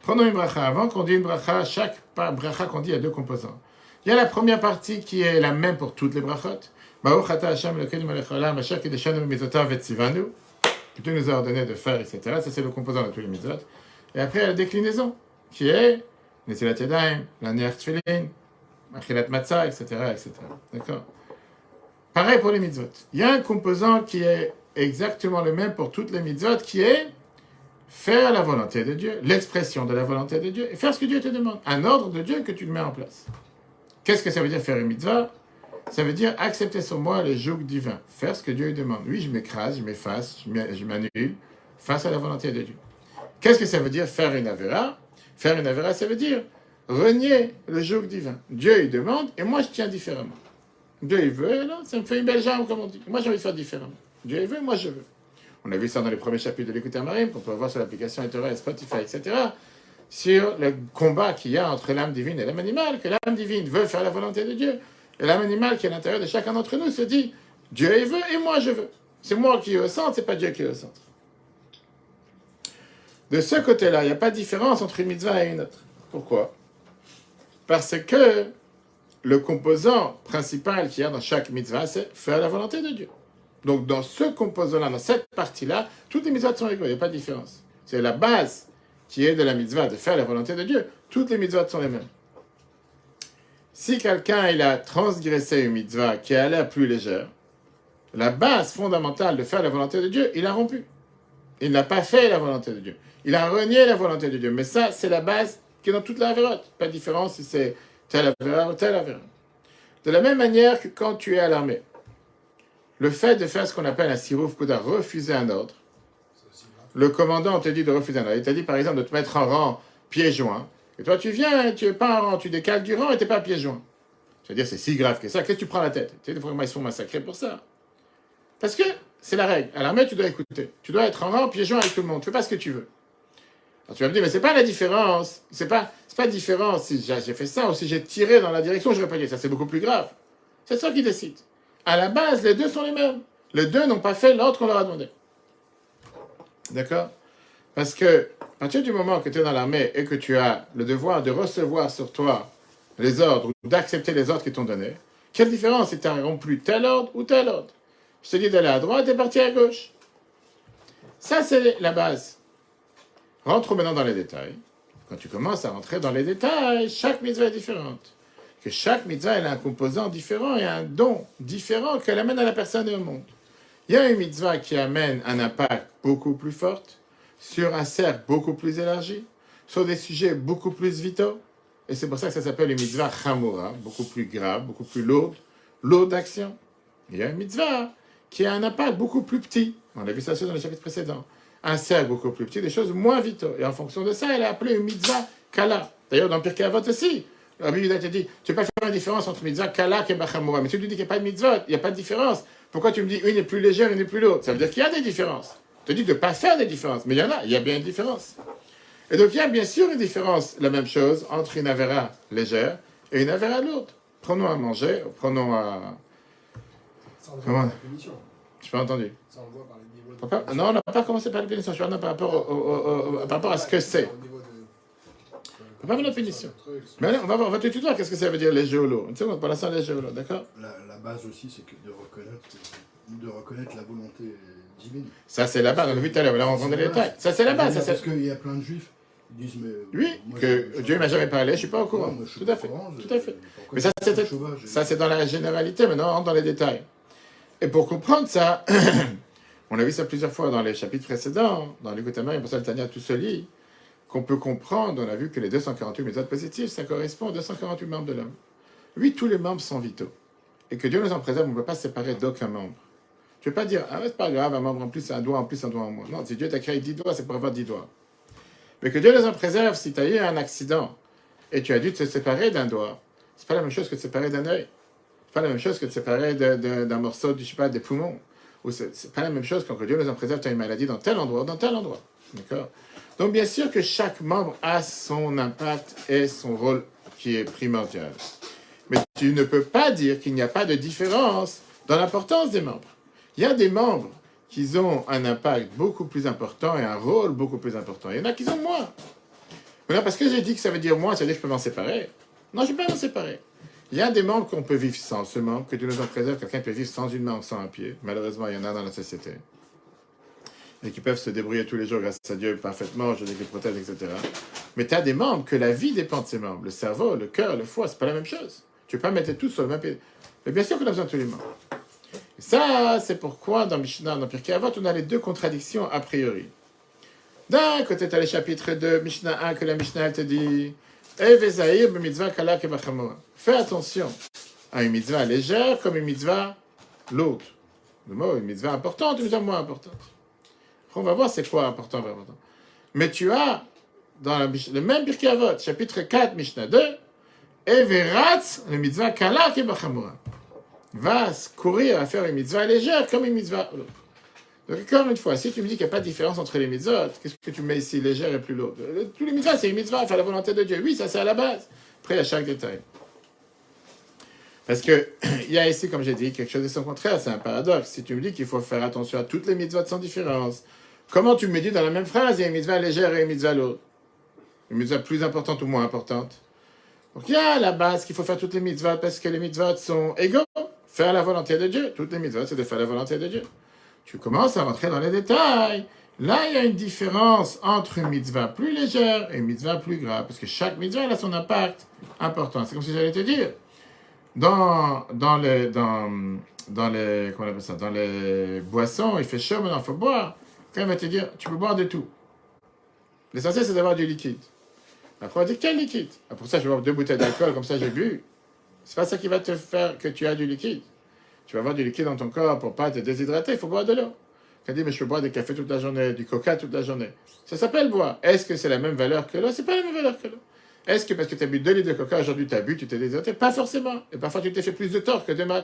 [0.00, 0.66] Prenons une bracha.
[0.66, 3.60] Avant qu'on dise une bracha, chaque bracha qu'on dit a deux composants.
[4.04, 6.60] Il y a la première partie qui est la même pour toutes les brachot.
[11.02, 12.20] Que nous as ordonné de faire, etc.
[12.22, 13.58] Ça, c'est le composant de tous les mitzvot.
[14.14, 15.14] Et après, il y a la déclinaison,
[15.50, 16.04] qui est
[16.46, 17.52] Netilat Yadayim, la
[18.94, 19.84] Achilat Matzah, etc.
[20.12, 20.30] etc.
[20.72, 21.04] D'accord
[22.12, 22.88] Pareil pour les mitzvot.
[23.12, 26.80] Il y a un composant qui est exactement le même pour toutes les mitzvot, qui
[26.80, 27.08] est
[27.88, 31.06] faire la volonté de Dieu, l'expression de la volonté de Dieu, et faire ce que
[31.06, 31.58] Dieu te demande.
[31.66, 33.26] Un ordre de Dieu que tu mets en place.
[34.04, 35.30] Qu'est-ce que ça veut dire faire une mitzvah?
[35.90, 39.02] Ça veut dire accepter sur moi le joug divin, faire ce que Dieu demande.
[39.06, 41.34] Oui, je m'écrase, je m'efface, je m'annule
[41.78, 42.74] face à la volonté de Dieu.
[43.40, 44.98] Qu'est-ce que ça veut dire faire une avéra
[45.36, 46.42] Faire une avéra, ça veut dire
[46.88, 48.38] renier le joug divin.
[48.50, 50.36] Dieu, il demande, et moi, je tiens différemment.
[51.02, 53.00] Dieu, il veut, là, ça me fait une belle jambe, comme on dit.
[53.06, 53.92] Moi, j'ai envie de faire différemment.
[54.24, 55.04] Dieu, il veut, moi, je veux.
[55.64, 57.80] On a vu ça dans les premiers chapitres de l'écoute marine, qu'on peut voir sur
[57.80, 59.34] l'application Internet, Spotify, etc.
[60.10, 63.68] Sur le combat qu'il y a entre l'âme divine et l'âme animale, que l'âme divine
[63.68, 64.78] veut faire la volonté de Dieu,
[65.18, 67.32] et l'âme animale qui est à l'intérieur de chacun d'entre nous se dit
[67.72, 68.90] Dieu il veut et moi je veux.
[69.22, 71.00] C'est moi qui est au centre, c'est pas Dieu qui est au centre.
[73.30, 75.78] De ce côté-là, il n'y a pas de différence entre une mitzvah et une autre.
[76.10, 76.54] Pourquoi?
[77.66, 78.46] Parce que
[79.22, 83.08] le composant principal qu'il y a dans chaque mitzvah, c'est faire la volonté de Dieu.
[83.64, 86.98] Donc, dans ce composant-là, dans cette partie-là, toutes les mitzvahs sont égales, il n'y a
[86.98, 87.64] pas de différence.
[87.86, 88.68] C'est la base
[89.08, 90.86] qui est de la mitzvah, de faire la volonté de Dieu.
[91.08, 92.06] Toutes les mitzvahs sont les mêmes.
[93.72, 97.28] Si quelqu'un a transgressé une mitzvah qui a l'air plus légère,
[98.12, 100.84] la base fondamentale de faire la volonté de Dieu, il a rompu.
[101.60, 102.96] Il n'a pas fait la volonté de Dieu.
[103.24, 104.50] Il a renié la volonté de Dieu.
[104.50, 106.72] Mais ça, c'est la base qui est dans toute la vérote.
[106.78, 107.76] Pas de différence si c'est
[108.08, 109.20] telle avéra ou telle avéra.
[110.04, 111.82] De la même manière que quand tu es à l'armée,
[112.98, 115.74] le fait de faire ce qu'on appelle un sirouf kuda, refuser un ordre,
[116.94, 118.36] le commandant te dit de refuser un ordre.
[118.36, 120.68] Il t'a dit par exemple de te mettre en rang pieds joints.
[120.98, 123.24] Et toi tu viens, tu n'es pas en rang, tu décales du rang et tu
[123.24, 123.82] n'es pas pieds joints.
[124.44, 125.42] Je veux dire, c'est si grave que ça.
[125.42, 126.14] Qu'est-ce que tu prends la tête?
[126.22, 127.62] Tu sais, ils se font massacrer pour ça.
[128.60, 128.82] Parce que
[129.20, 129.70] c'est la règle.
[129.74, 130.70] À l'armée, tu dois écouter.
[130.82, 132.20] Tu dois être en rang, pieds joints avec tout le monde.
[132.20, 132.86] Tu fais pas ce que tu veux.
[133.86, 135.42] Alors, tu vas me dire, mais c'est pas la différence.
[135.50, 138.62] C'est pas, c'est pas différent si j'ai fait ça ou si j'ai tiré dans la
[138.62, 139.36] direction, je pas dit ça.
[139.36, 140.08] C'est beaucoup plus grave.
[140.64, 141.36] C'est ça qui décide.
[141.84, 143.20] À la base, les deux sont les mêmes.
[143.52, 145.08] Les deux n'ont pas fait l'ordre qu'on leur a demandé.
[146.70, 147.10] D'accord?
[147.74, 150.66] Parce que, à partir du moment que tu es dans l'armée et que tu as
[150.74, 152.50] le devoir de recevoir sur toi
[152.98, 154.94] les ordres ou d'accepter les ordres qui t'ont donnés,
[155.32, 157.70] quelle différence si tu as rompu tel ordre ou tel ordre
[158.22, 159.90] Je te dis d'aller à droite et partir à gauche.
[161.18, 162.38] Ça, c'est la base.
[163.44, 164.54] Rentre maintenant dans les détails.
[165.08, 168.14] Quand tu commences à rentrer dans les détails, chaque mitzvah est différente
[168.64, 172.52] que chaque mitzvah a un composant différent et un don différent qu'elle amène à la
[172.52, 173.22] personne et au monde.
[173.88, 176.82] Il y a une mitzvah qui amène un impact beaucoup plus fort
[177.38, 179.22] sur un cercle beaucoup plus élargi,
[179.66, 181.38] sur des sujets beaucoup plus vitaux.
[181.90, 185.02] Et c'est pour ça que ça s'appelle une mitzvah chamura, beaucoup plus grave, beaucoup plus
[185.02, 185.34] lourde,
[185.82, 186.56] lourde d'action.
[187.12, 187.92] Il y a une mitzvah
[188.30, 189.74] qui a un impact beaucoup plus petit.
[189.94, 191.26] On a vu ça dans le chapitre précédent.
[191.66, 193.54] Un cercle beaucoup plus petit, des choses moins vitaux.
[193.58, 195.90] Et en fonction de ça, elle est appelée une mitzvah kala.
[196.10, 197.24] D'ailleurs, dans Pirkei Avot aussi,
[197.58, 200.14] Rabbi Yudah te dit, tu ne peux pas faire la différence entre mitzvah kalak et
[200.14, 200.60] bachamura.
[200.60, 201.96] Mais tu lui dis qu'il n'y a pas de mitzvot, il n'y a pas de
[201.96, 202.44] différence.
[202.70, 204.42] Pourquoi tu me dis une est plus légère, une est plus lourde?
[204.42, 205.56] Ça veut dire qu'il y a des différences.
[205.86, 207.06] Je te dis de ne pas faire des différences.
[207.06, 208.36] Mais il y en a, il y a bien une différence.
[209.10, 212.10] Et donc il y a bien sûr une différence, la même chose, entre une avéra
[212.30, 212.78] légère
[213.10, 213.90] et une avéra lourde.
[214.20, 215.96] Prenons à manger, prenons à...
[217.20, 217.32] Ça
[218.64, 219.12] Je pas entendu.
[219.28, 220.54] Ça on voit par les niveaux de...
[220.54, 223.26] Non, on n'a pas commencé par la punition, je suis par rapport, au- au- au-
[223.26, 224.08] par rapport à ce que c'est.
[225.82, 226.50] On va pas la punition.
[227.00, 228.64] Mais allez, on va, voir, on va te tutoyer, qu'est-ce que ça veut dire les
[228.64, 230.44] géolos Tu sais, pour l'instant, les géolos, d'accord?
[230.60, 232.48] La, la base aussi, c'est que de reconnaître,
[233.08, 234.34] de reconnaître la volonté
[234.80, 235.04] divine.
[235.26, 237.12] Ça, c'est la base, on l'a vu tout à l'heure, on rentre dans les détails.
[237.18, 237.78] Ça, c'est la base.
[237.78, 238.90] Ça, Parce qu'il y a plein de juifs
[239.28, 239.72] qui disent, mais.
[239.92, 242.14] Oui, moi, que Dieu m'a jamais parlé, je suis pas au courant.
[242.26, 243.36] suis Tout pas à au fait, tout à fait.
[243.72, 243.80] Mais
[244.64, 246.82] Ça, c'est dans la généralité, maintenant, on rentre dans les détails.
[247.60, 248.64] Et pour comprendre ça,
[249.70, 252.58] on a vu ça plusieurs fois dans les chapitres précédents, dans l'Écoutama et pour ça,
[252.58, 253.48] le Tania tout se lit,
[254.08, 257.86] qu'on peut comprendre, on a vu que les 248 méthodes positives, ça correspond aux 248
[257.86, 258.32] membres de l'homme.
[258.96, 260.12] Oui, tous les membres sont vitaux.
[260.70, 262.74] Et que Dieu nous en préserve, on ne peut pas se séparer d'aucun membre.
[263.40, 265.38] Tu ne peux pas dire, ah, c'est pas grave, un membre en plus, un doigt
[265.38, 266.06] en plus, un doigt en moins.
[266.10, 267.88] Non, si Dieu t'a créé 10 doigts, c'est pour avoir 10 doigts.
[268.82, 270.96] Mais que Dieu nous en préserve, si tu as eu un accident
[271.52, 273.00] et tu as dû te séparer d'un doigt,
[273.36, 274.68] c'est pas la même chose que se séparer d'un œil.
[275.34, 278.18] Pas la même chose que de séparer d'un morceau, du, je sais pas, des poumons.
[278.62, 280.86] Ou c'est pas la même chose quand Dieu nous en préserve, tu as une maladie
[280.86, 282.00] dans tel endroit ou dans tel endroit.
[282.32, 282.70] D'accord?
[283.18, 286.84] Donc bien sûr que chaque membre a son impact et son rôle
[287.18, 288.12] qui est primordial.
[288.90, 292.60] Mais tu ne peux pas dire qu'il n'y a pas de différence dans l'importance des
[292.60, 292.88] membres.
[293.36, 294.10] Il y a des membres
[294.48, 298.10] qui ont un impact beaucoup plus important et un rôle beaucoup plus important.
[298.10, 298.88] Il y en a qui ont moins.
[299.88, 301.42] Maintenant, parce que j'ai dit que ça veut dire moins, ça veut dire que je
[301.42, 302.08] peux m'en séparer.
[302.54, 303.40] Non, je ne peux pas m'en séparer.
[303.94, 306.06] Il y a des membres qu'on peut vivre sans ce membre, que Dieu nous en
[306.08, 307.94] préserve, quelqu'un peut vivre sans une main ou sans un pied.
[308.02, 309.34] Malheureusement, il y en a dans la société.
[310.82, 313.46] Et qui peuvent se débrouiller tous les jours grâce à Dieu parfaitement, je dis qu'ils
[313.46, 314.10] protègent, etc.
[314.76, 316.64] Mais tu as des membres que la vie dépend de ces membres.
[316.64, 318.64] Le cerveau, le cœur, le foie, c'est pas la même chose.
[318.88, 320.00] Tu peux pas mettre tout sur le même pied.
[320.44, 321.54] Mais bien sûr qu'on a besoin de tous les membres.
[322.36, 326.00] Et ça, c'est pourquoi dans Mishnah, dans Pirkei Avot, on a les deux contradictions a
[326.00, 326.48] priori.
[327.48, 330.74] D'un côté, tu as le chapitre 2, Mishnah 1, que la Mishnah elle te dit
[333.36, 334.12] Fais attention
[334.72, 336.56] à une mitzvah légère comme une mitzvah
[337.12, 337.44] l'autre.
[338.08, 339.92] Le mot, une mitzvah importante, une mitzvah moins importante.
[340.96, 342.36] On va voir c'est quoi important, important.
[342.94, 343.64] Mais tu as,
[344.20, 346.78] dans le même Birkei Avot, chapitre 4, Mishnah 2,
[347.66, 350.16] Everatz, le mitzvah kala kebachamora.
[350.94, 354.03] Va se courir à faire une mitzvah légère comme une mitzvah l'autre.
[354.68, 356.58] Donc, encore une fois, si tu me dis qu'il n'y a pas de différence entre
[356.58, 358.76] les mitzvot, qu'est-ce que tu mets ici, légère et plus lourde?
[358.80, 360.80] Euh, Tous les mitzvahs, c'est une mitzvah, faire la volonté de Dieu.
[360.82, 361.68] Oui, ça c'est à la base.
[362.02, 362.80] Après, a chaque détail.
[364.66, 365.08] Parce que
[365.48, 367.90] il y a ici, comme j'ai dit, quelque chose de son contraire, c'est un paradoxe.
[367.90, 370.62] Si tu me dis qu'il faut faire attention à toutes les mitzvot sans différence,
[371.10, 373.22] comment tu me dis dans la même phrase, il y a une mitzvah légère et
[373.22, 373.78] une mitzvah lourde?
[374.70, 376.40] Une mitzvah plus importante ou moins importante?
[377.14, 379.28] Donc il y a à la base qu'il faut faire toutes les mitzvot parce que
[379.28, 380.40] les mitzvot sont égaux.
[380.88, 381.92] Faire la volonté de Dieu.
[381.94, 383.42] Toutes les mitzvot, c'est de faire la volonté de Dieu
[384.04, 385.86] tu commences à rentrer dans les détails.
[386.20, 389.98] Là, il y a une différence entre une mitzvah plus légère et une mitzvah plus
[389.98, 391.86] grave, parce que chaque mitzvah elle a son impact
[392.20, 392.64] important.
[392.64, 393.50] C'est comme si j'allais te dire,
[394.36, 396.38] dans, dans, les, dans,
[396.68, 399.94] dans, les, comment on appelle ça, dans les boissons, il fait chaud, maintenant il faut
[399.94, 400.36] boire.
[400.72, 402.06] Quand il va te dire, tu peux boire de tout.
[403.32, 404.38] L'essentiel, c'est d'avoir du liquide.
[405.20, 407.64] Après, on dire, quel liquide ah, Pour ça, je vais boire deux bouteilles d'alcool, comme
[407.64, 408.22] ça j'ai bu.
[408.84, 410.82] C'est pas ça qui va te faire que tu as du liquide.
[411.46, 413.84] Tu vas avoir du liquide dans ton corps pour pas te déshydrater, il faut boire
[413.84, 414.12] de l'eau.
[414.64, 416.80] Tu dit, mais je peux boire des cafés toute la journée, du coca toute la
[416.80, 417.10] journée.
[417.44, 418.18] Ça s'appelle boire.
[418.22, 419.50] Est-ce que c'est la même valeur que l'eau?
[419.52, 420.38] C'est pas la même valeur que l'eau.
[420.86, 422.76] Est-ce que parce que tu as bu 2 litres de coca, aujourd'hui tu as bu,
[422.76, 423.34] tu t'es déshydraté?
[423.34, 424.02] Pas forcément.
[424.10, 425.62] Et parfois tu t'es fait plus de tort que de mal.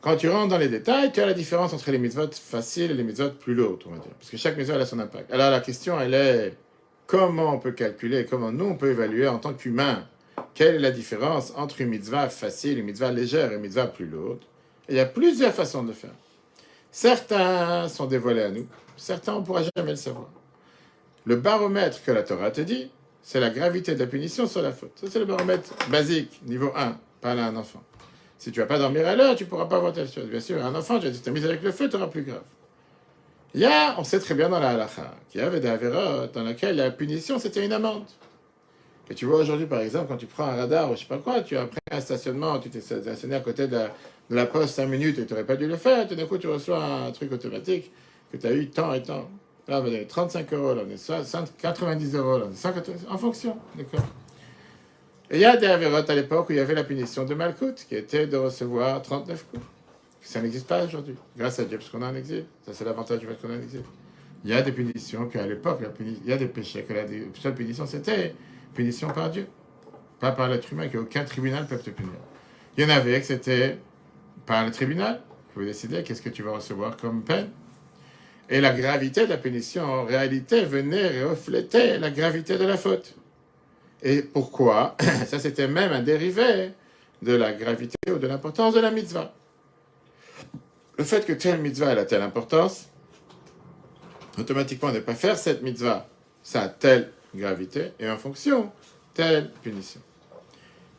[0.00, 2.94] Quand tu rentres dans les détails, tu as la différence entre les mitzvot faciles et
[2.94, 4.10] les mitzvot plus lourdes, on va dire.
[4.18, 5.32] Parce que chaque mitzvot a son impact.
[5.32, 6.56] Alors la question, elle est
[7.06, 10.08] comment on peut calculer, comment nous on peut évaluer en tant qu'humain
[10.54, 14.06] quelle est la différence entre une mitzvah facile, une mitzvah légère et une mitzvah plus
[14.06, 14.40] lourde?
[14.88, 16.14] Il y a plusieurs façons de faire.
[16.90, 18.66] Certains sont dévoilés à nous,
[18.96, 20.28] certains on ne pourra jamais le savoir.
[21.24, 22.90] Le baromètre que la Torah te dit,
[23.22, 24.92] c'est la gravité de la punition sur la faute.
[24.96, 27.82] Ça, c'est le baromètre basique, niveau 1, parle à un enfant.
[28.38, 30.26] Si tu vas pas dormir à l'heure, tu pourras pas voir telle chose.
[30.26, 32.42] Bien sûr, un enfant, tu as mis avec le feu, tu auras plus grave.
[33.54, 36.34] Il y a, on sait très bien dans la halakha, qu'il y avait des avérotes
[36.34, 38.06] dans lesquelles la punition, c'était une amende.
[39.12, 41.18] Et tu vois aujourd'hui, par exemple, quand tu prends un radar ou je sais pas
[41.18, 43.76] quoi, tu as pris un stationnement, tu t'es stationné à côté de
[44.30, 46.38] la, de poste 5 minutes et tu n'aurais pas dû le faire, tout d'un coup
[46.38, 47.92] tu reçois un truc automatique
[48.32, 49.28] que tu as eu tant et tant.
[49.68, 53.10] Là, on donner 35 euros, là, on est 60, 90 euros, là, on est 180,
[53.10, 54.00] en fonction, d'accord
[55.30, 57.34] Et il y a des avérotes à l'époque où il y avait la punition de
[57.34, 59.66] Malkout, qui était de recevoir 39 coups.
[60.22, 62.46] Ça n'existe pas aujourd'hui, grâce à Dieu, parce qu'on est en exil.
[62.64, 63.82] Ça, c'est l'avantage du fait qu'on est en exil.
[64.42, 67.02] Il y a des punitions qu'à l'époque, il y a des péchés que la
[67.34, 68.34] seule punition, c'était
[68.74, 69.46] punition par Dieu,
[70.20, 72.12] pas par l'être humain, qu'aucun tribunal ne peut te punir.
[72.76, 73.78] Il y en avait que c'était
[74.46, 77.50] par le tribunal, vous pouvez décider qu'est-ce que tu vas recevoir comme peine.
[78.48, 83.14] Et la gravité de la punition, en réalité, venait refléter la gravité de la faute.
[84.02, 84.96] Et pourquoi?
[85.26, 86.72] Ça, c'était même un dérivé
[87.22, 89.32] de la gravité ou de l'importance de la mitzvah.
[90.98, 92.88] Le fait que telle mitzvah elle a telle importance,
[94.38, 96.08] automatiquement, ne pas faire cette mitzvah,
[96.42, 98.70] ça a telle gravité, et en fonction,
[99.14, 100.00] telle punition.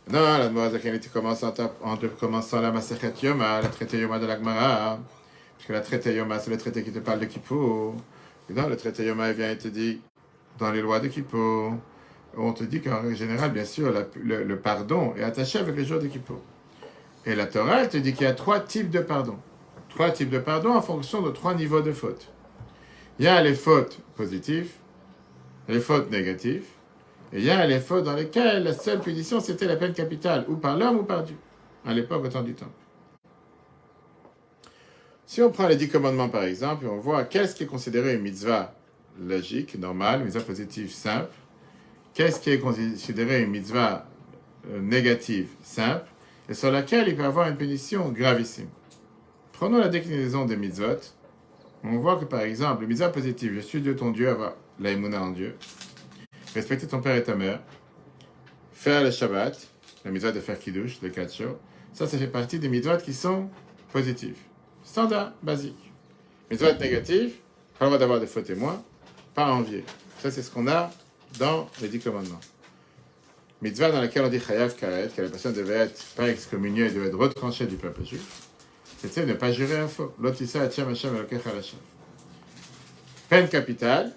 [0.09, 1.53] Non, la Moazakanite commence en,
[2.19, 4.99] commençant la Masechet Yoma, la traité Yoma de l'Agmara,
[5.55, 7.95] parce que la traité Yoma, c'est le traité qui te parle de Kippour.
[8.49, 10.01] Et dans le traité Yoma, il vient et te dit,
[10.59, 11.75] dans les lois de Kippour,
[12.35, 15.85] on te dit qu'en général, bien sûr, la- le, le pardon est attaché avec les
[15.85, 16.41] jours de Kippour.
[17.25, 19.37] Et la Torah, elle te dit qu'il y a trois types de pardon.
[19.87, 22.27] Trois types de pardon en fonction de trois niveaux de fautes.
[23.19, 24.71] Il y a les fautes positives,
[25.67, 26.65] les fautes négatives,
[27.31, 30.45] et il y a les fautes dans lesquelles la seule punition c'était la peine capitale,
[30.47, 31.37] ou par l'homme ou par Dieu,
[31.85, 32.71] à l'époque au temps du temple.
[35.25, 38.13] Si on prend les dix commandements par exemple, et on voit qu'est-ce qui est considéré
[38.13, 38.75] une mitzvah
[39.19, 41.33] logique, normale, une mitzvah positive simple,
[42.13, 44.05] qu'est-ce qui est considéré une mitzvah
[44.69, 46.07] euh, négative simple,
[46.49, 48.69] et sur laquelle il peut avoir une punition gravissime.
[49.53, 50.99] Prenons la déclinaison des mitzvot.
[51.83, 55.21] On voit que par exemple, le mitzvah positive, je suis Dieu ton Dieu, avoir l'aïmouna
[55.21, 55.55] en Dieu,
[56.53, 57.59] respecter ton père et ta mère,
[58.73, 59.57] faire le Shabbat,
[60.05, 61.57] la mitzvah de faire kiddush, le kacho,
[61.93, 63.49] ça, ça fait partie des mitzvot qui sont
[63.91, 64.37] positives.
[64.83, 65.91] Standard, basique.
[66.49, 67.35] Mitzvot négatives,
[67.79, 68.83] pas le droit d'avoir des faux témoins,
[69.33, 69.83] pas envier.
[70.19, 70.91] Ça, c'est ce qu'on a
[71.39, 72.39] dans les dix commandements.
[73.61, 77.07] Mitzvah dans laquelle on dit chayav karet, que la personne devait être pas excommuniée, devait
[77.07, 78.49] être retranchée du peuple juif,
[78.99, 80.13] c'était ne pas jurer un faux.
[80.19, 81.13] L'otissa Hachem Hashem.
[83.27, 84.13] Peine capitale,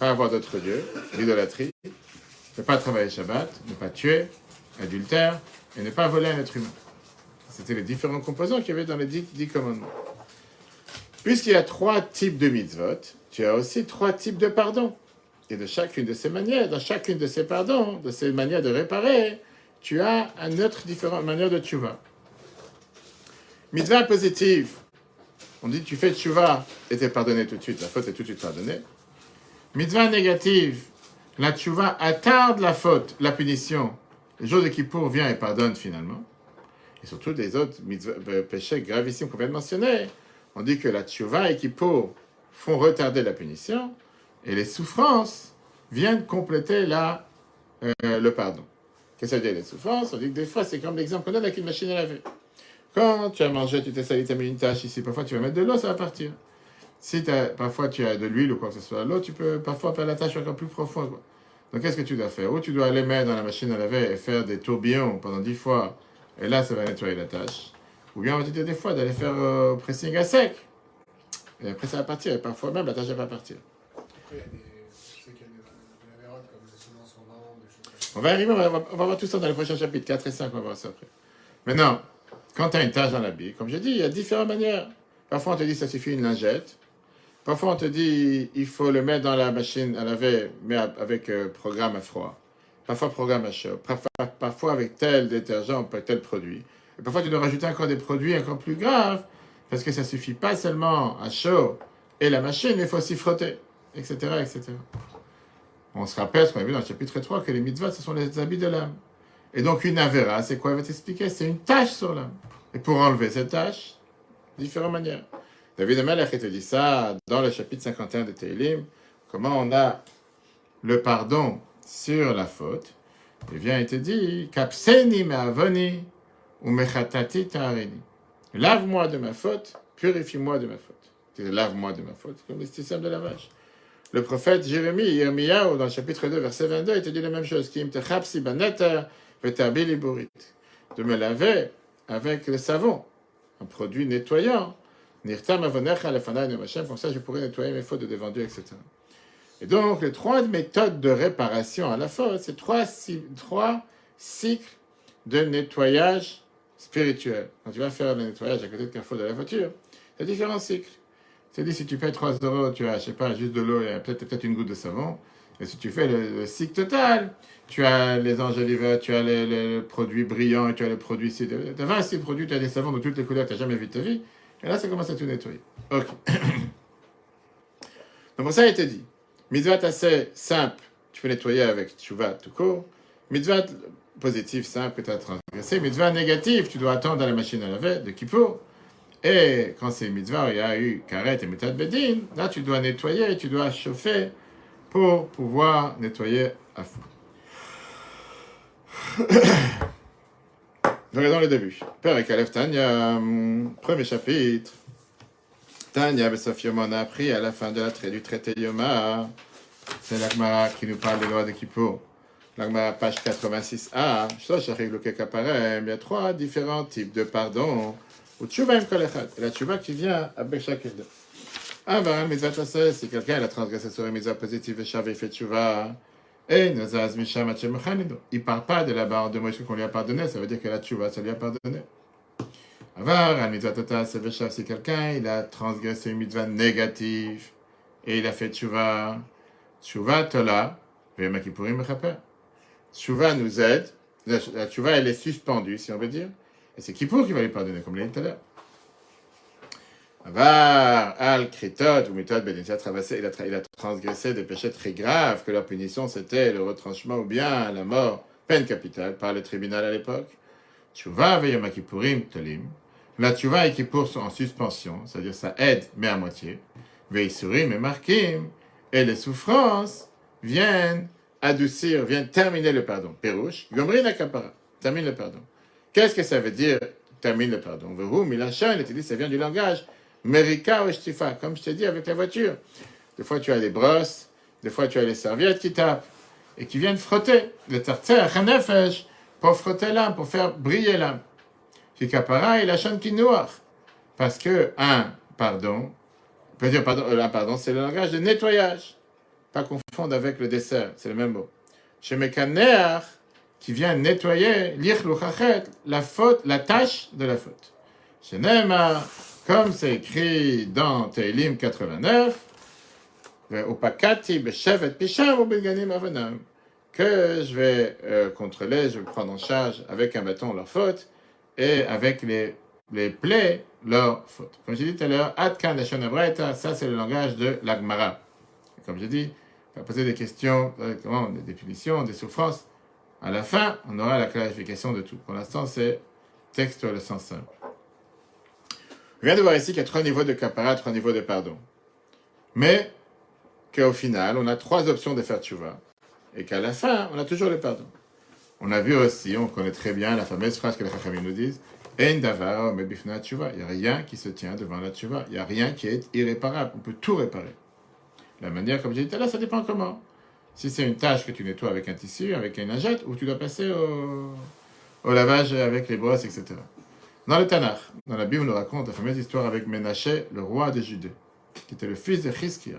[0.00, 0.82] pas avoir d'autres dieux,
[1.18, 4.28] l'idolâtrie, ne pas travailler Shabbat, ne pas tuer,
[4.82, 5.38] adultère,
[5.76, 6.72] et ne pas voler un être humain.
[7.50, 9.90] C'était les différents composants qu'il y avait dans les dix, dix commandements.
[11.22, 14.96] Puisqu'il y a trois types de mitzvot, tu as aussi trois types de pardon.
[15.50, 18.70] Et de chacune de ces manières, dans chacune de ces pardons, de ces manières de
[18.70, 19.38] réparer,
[19.82, 22.00] tu as une autre différente manière de tchouva.
[23.74, 24.70] Mitzvah positive,
[25.62, 28.22] on dit tu fais tchouva et t'es pardonné tout de suite, la faute est tout
[28.22, 28.80] de suite pardonnée.
[29.76, 30.82] Mitzvah négative,
[31.38, 33.92] la tchouva attarde la faute, la punition.
[34.40, 36.24] Le jour de Kippour vient et pardonne finalement.
[37.04, 37.76] Et surtout des autres
[38.28, 40.08] euh, péchés gravissimes qu'on vient de mentionner.
[40.56, 42.12] On dit que la tchouva et Kippour
[42.50, 43.94] font retarder la punition
[44.44, 45.54] et les souffrances
[45.92, 47.28] viennent compléter la,
[47.84, 48.64] euh, le pardon.
[49.18, 50.12] Qu'est-ce que ça veut dire les souffrances?
[50.12, 52.22] On dit que des fois, c'est comme l'exemple qu'on donne avec une machine à laver.
[52.92, 55.36] Quand tu as mangé, tu t'es sali, tu as mis une tâche ici, parfois tu
[55.36, 56.32] vas mettre de l'eau, ça va partir.
[57.00, 59.60] Si t'as- parfois tu as de l'huile ou quoi que ce soit, l'eau, tu peux
[59.60, 61.12] parfois faire la tâche encore plus profonde.
[61.72, 62.52] Donc qu'est-ce que tu dois faire?
[62.52, 65.38] Ou tu dois aller mettre dans la machine à laver et faire des tourbillons pendant
[65.38, 65.96] 10 fois,
[66.40, 67.72] et là ça va nettoyer la tâche.
[68.16, 70.54] Ou bien on va te dire des fois d'aller faire euh, pressing à sec.
[71.62, 73.56] Et après ça va partir, et parfois même la tâche va pas partir.
[78.16, 80.26] On va arriver, on va, on va voir tout ça dans les prochains chapitres, 4
[80.26, 81.06] et 5, on va voir ça après.
[81.66, 82.00] Maintenant,
[82.56, 84.88] quand tu as une tâche dans l'habit, comme je dis, il y a différentes manières.
[85.28, 86.76] Parfois, on te dit ça suffit une lingette.
[87.44, 91.28] Parfois, on te dit il faut le mettre dans la machine à laver, mais avec
[91.28, 92.38] euh, programme à froid.
[92.86, 93.80] Parfois, programme à chaud.
[94.38, 96.62] Parfois, avec tel détergent, tel produit.
[96.98, 99.22] Et parfois, tu dois rajouter encore des produits encore plus graves,
[99.70, 101.78] parce que ça suffit pas seulement à chaud
[102.20, 103.58] et la machine, il faut aussi frotter,
[103.94, 104.72] etc., etc.
[105.94, 108.02] On se rappelle ce qu'on a vu dans le chapitre 3 que les mitzvahs, ce
[108.02, 108.94] sont les habits de l'âme.
[109.54, 110.72] Et donc, une avéra, c'est quoi?
[110.72, 112.32] Il va t'expliquer C'est une tâche sur l'âme.
[112.74, 113.94] Et pour enlever cette tâche,
[114.58, 115.24] différentes manières.
[115.80, 118.84] David Amalek te dit ça dans le chapitre 51 de Teilim,
[119.30, 120.04] comment on a
[120.82, 122.92] le pardon sur la faute?
[123.50, 126.04] Il vient et te dit Kapseni avoni
[126.62, 126.76] ou.
[128.52, 131.10] Lave-moi de ma faute, purifie-moi de ma faute.
[131.38, 133.48] Lave-moi de ma faute, comme le système de lavage.
[134.12, 137.44] Le prophète Jérémie, Yirmiyahu, dans le chapitre 2, verset 22, il te dit la même
[137.44, 137.70] chose.
[137.70, 137.88] Kim
[139.96, 140.28] burit.
[140.98, 141.70] De me laver
[142.06, 143.02] avec le savon,
[143.62, 144.76] un produit nettoyant.
[145.24, 148.64] Comme ça je pourrais nettoyer mes fautes de devant Dieu, etc.
[149.60, 152.84] Et donc, les trois méthodes de réparation à la faute, c'est trois,
[153.36, 153.84] trois
[154.16, 154.78] cycles
[155.26, 156.42] de nettoyage
[156.78, 157.50] spirituel.
[157.64, 159.70] Quand tu vas faire le nettoyage à côté de Carrefour de la voiture,
[160.18, 160.90] a différents cycles.
[161.52, 163.82] C'est dit, si tu payes 3 euros, tu as, je sais pas, juste de l'eau
[163.82, 165.18] et peut-être peut une goutte de savon.
[165.58, 167.32] Et si tu fais le, le cycle total,
[167.66, 171.32] tu as les enjoliveurs, tu as les, les produits brillants, et tu as les produits...
[171.34, 173.60] Tu as 26 produits, tu as des savons de toutes les couleurs que tu n'as
[173.60, 174.22] jamais vu de ta vie.
[174.62, 175.60] Et là, ça commence à tout nettoyer.
[175.90, 176.06] Ok.
[178.36, 179.04] Donc pour ça, il te dit,
[179.50, 182.84] mitzvah assez simple, tu peux nettoyer avec tchouva tout court.
[183.30, 183.64] Mitzvah
[184.20, 185.80] positif, simple, tu as transgressé.
[185.80, 188.60] Mitzvah négatif, tu dois attendre à la machine à laver de Kippour.
[189.22, 192.80] Et quand c'est mitzvah, il y a eu karet et méthode bedin, là tu dois
[192.80, 194.30] nettoyer, tu dois chauffer
[194.88, 197.00] pour pouvoir nettoyer à fond.
[201.14, 201.80] Regardons le début.
[202.02, 204.70] Père Kalef Tanya, hum, premier chapitre.
[205.92, 209.28] Tanya, Besofim, on a appris à la fin de la trait du traité Yoma.
[210.02, 212.00] C'est l'Agmara qui nous parle des lois de Kippour.
[212.56, 214.28] Page 86a.
[214.38, 215.84] Shlosh Achik Luke Kaparem.
[215.84, 217.96] Il y a trois différents types de pardon.
[218.40, 219.30] Ou tchouva im kol echad.
[219.36, 221.06] Et la tchouva qui vient avec chacun d'eux.
[221.86, 225.28] Aval, mitzvah taseh, si quelqu'un a transgressé sur une mitzvah positive et chav, il fait
[225.28, 225.94] tchouva.
[226.50, 226.74] Et.
[228.32, 230.60] Il part pas de là-bas en deux mots qu'on lui a pardonné, ça veut dire
[230.60, 231.82] que la tchouva, ça lui a pardonné.
[232.96, 233.36] Avar,
[234.50, 237.50] si quelqu'un il a transgressé une mitzvah négative
[238.04, 239.18] et il a fait tchouva.
[239.80, 240.78] Tchouva tola,
[241.16, 242.16] vema mechaper.
[242.92, 243.88] Tchouva nous aide.
[244.26, 246.28] La la tchouva, elle est suspendue, si on veut dire.
[246.76, 248.38] Et c'est Kippour qui va lui pardonner, comme il l'a dit tout à l'heure.
[250.24, 254.70] Avar, al, kritot, ou méthode, il a il a, tra- il a transgressé des péchés
[254.70, 259.32] très graves, que leur punition c'était le retranchement ou bien la mort, peine capitale, par
[259.32, 260.28] le tribunal à l'époque.
[260.94, 262.62] Tchouva, veyom Kippourim, tolim.
[263.18, 266.58] La tchouva et Kippour sont en suspension, c'est-à-dire ça aide, mais à moitié.
[267.10, 268.50] Veisurim et markim,
[268.92, 270.08] et les souffrances
[270.42, 271.08] viennent
[271.42, 273.14] adoucir, viennent terminer le pardon.
[273.20, 275.40] Pérouche, gomrin akapara, termine le pardon.
[275.92, 276.78] Qu'est-ce que ça veut dire
[277.20, 277.94] termine le pardon?
[277.94, 279.86] Vehu, milachan, il te dit, ça vient du langage.
[280.24, 282.56] Merika ou shtifa, comme je t'ai dit avec la voiture.
[283.16, 284.28] Des fois, tu as les brosses,
[284.62, 286.06] des fois, tu as les serviettes qui tapent
[286.58, 287.50] et qui viennent frotter.
[287.68, 287.82] Le
[288.36, 289.06] hanefesh,
[289.40, 291.20] pour frotter l'âme, pour faire briller l'âme.
[291.96, 293.50] Kikapara et la qui noire.
[294.16, 295.92] Parce que, un, pardon,
[296.84, 298.96] pardon, euh, pardon, c'est le langage de nettoyage.
[299.52, 301.50] Pas confondre avec le dessert, c'est le même mot.
[302.00, 303.02] Chez Mekaneach,
[303.58, 307.72] qui vient nettoyer l'irluchachet, la faute, la tâche de la faute.
[308.22, 309.06] Chez Neymar,
[309.50, 312.38] comme c'est écrit dans Teilim 89,
[313.50, 316.38] Upakati beshevet pisham ou beganim avanam,
[316.92, 321.08] que je vais euh, contrôler, je vais prendre en charge avec un bâton leur faute
[321.58, 322.54] et avec les,
[322.92, 324.60] les plaies leur faute.
[324.64, 325.76] Comme j'ai dit tout à l'heure, Atkan
[326.54, 328.20] ça c'est le langage de l'Agmara.
[328.86, 329.32] Comme j'ai dit,
[329.74, 332.68] on va poser des questions, des définitions, des souffrances.
[333.20, 335.16] À la fin, on aura la clarification de tout.
[335.16, 336.00] Pour l'instant, c'est
[336.52, 337.59] texte le sens simple.
[339.22, 341.20] On vient de voir ici qu'il y a trois niveaux de kapara, trois niveaux de
[341.20, 341.58] pardon.
[342.54, 342.90] Mais
[343.74, 345.78] qu'au final, on a trois options de faire tchouva.
[346.34, 347.84] Et qu'à la fin, on a toujours le pardon.
[348.60, 351.32] On a vu aussi, on connaît très bien la fameuse phrase que les Chachamim nous
[351.32, 351.60] disent
[352.00, 352.74] En davar
[353.22, 353.50] tchouva.
[353.52, 355.26] Il n'y a rien qui se tient devant la tchouva.
[355.28, 356.72] Il n'y a rien qui est irréparable.
[356.76, 357.54] On peut tout réparer.
[358.40, 360.00] La manière, comme j'ai dit tout à l'heure, ça dépend comment.
[360.54, 363.26] Si c'est une tâche que tu nettoies avec un tissu, avec une lingette, ou tu
[363.26, 363.70] dois passer
[365.04, 366.54] au lavage avec les brosses, etc.
[367.26, 370.42] Dans le Tanakh, dans la Bible, on nous raconte la fameuse histoire avec Ménaché, le
[370.42, 371.12] roi de Judée,
[371.68, 372.78] qui était le fils de Chizkia.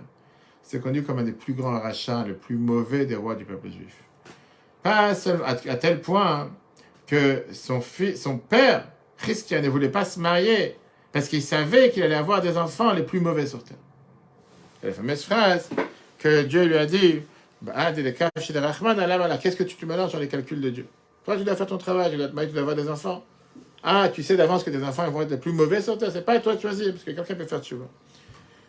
[0.63, 3.69] C'est connu comme un des plus grands rachats, le plus mauvais des rois du peuple
[3.69, 3.95] juif.
[4.81, 6.49] Pas seul, à, tel point
[7.05, 7.81] que son,
[8.39, 8.87] père,
[9.23, 10.75] Chizkia, ne voulait pas se marier
[11.11, 13.77] parce qu'il savait qu'il allait avoir des enfants les plus mauvais sur terre.
[14.81, 15.69] La fameuse phrase
[16.17, 17.21] que Dieu lui a dit
[17.61, 20.87] Bah, Qu'est-ce que tu te mélanges dans les calculs de Dieu?
[21.25, 23.23] Toi, tu dois faire ton travail, tu dois te marier, tu dois avoir des enfants.
[23.83, 26.11] Ah, tu sais d'avance que tes enfants vont être les plus mauvais sur terre.
[26.11, 27.85] C'est pas à toi de choisir, parce que quelqu'un peut faire tchouva.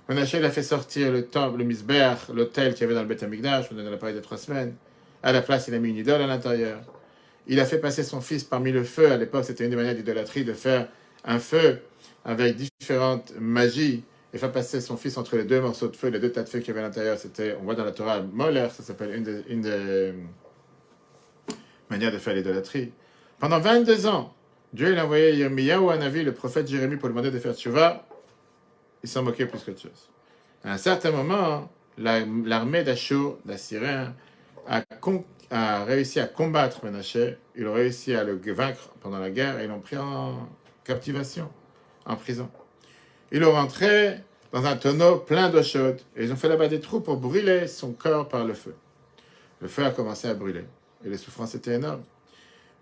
[0.09, 3.07] Menachem il a fait sortir le temple, le misber, l'hôtel qu'il y avait dans le
[3.07, 4.75] Beth Amikdash, on en a parlé de trois semaines.
[5.23, 6.81] À la place, il a mis une idole à l'intérieur.
[7.47, 9.13] Il a fait passer son fils parmi le feu.
[9.13, 10.89] À l'époque, c'était une des manières d'idolâtrie de faire
[11.25, 11.81] un feu
[12.25, 14.03] avec différentes magies
[14.35, 16.49] et faire passer son fils entre les deux morceaux de feu, les deux tas de
[16.49, 17.19] feu qu'il y avait à l'intérieur.
[17.19, 19.15] C'était, on voit dans la Torah, Moller, ça s'appelle
[19.49, 20.15] une des
[21.91, 22.93] manières de faire l'idolâtrie.
[23.39, 24.35] Pendant 22 ans,
[24.73, 27.55] Dieu il a envoyé Yirmiyahu à Navi, le prophète Jérémie, pour lui demander de faire
[27.55, 28.07] tchouva.
[29.03, 30.09] Il s'en moquait plus qu'autre chose.
[30.65, 34.15] À un certain moment, la- l'armée d'Achour, d'Assyriens,
[34.67, 37.37] a, réussi à combattre Menaché.
[37.57, 40.49] Ils ont réussi à le vaincre pendant la guerre et l'ont pris en
[40.85, 41.51] captivation,
[42.07, 42.49] en prison.
[43.33, 44.19] Ils l'ont rentré
[44.53, 47.67] dans un tonneau plein d'eau chaude et ils ont fait là-bas des trous pour brûler
[47.67, 48.75] son corps par le feu.
[49.61, 50.65] Le feu a commencé à brûler
[51.05, 52.03] et les souffrances étaient énormes.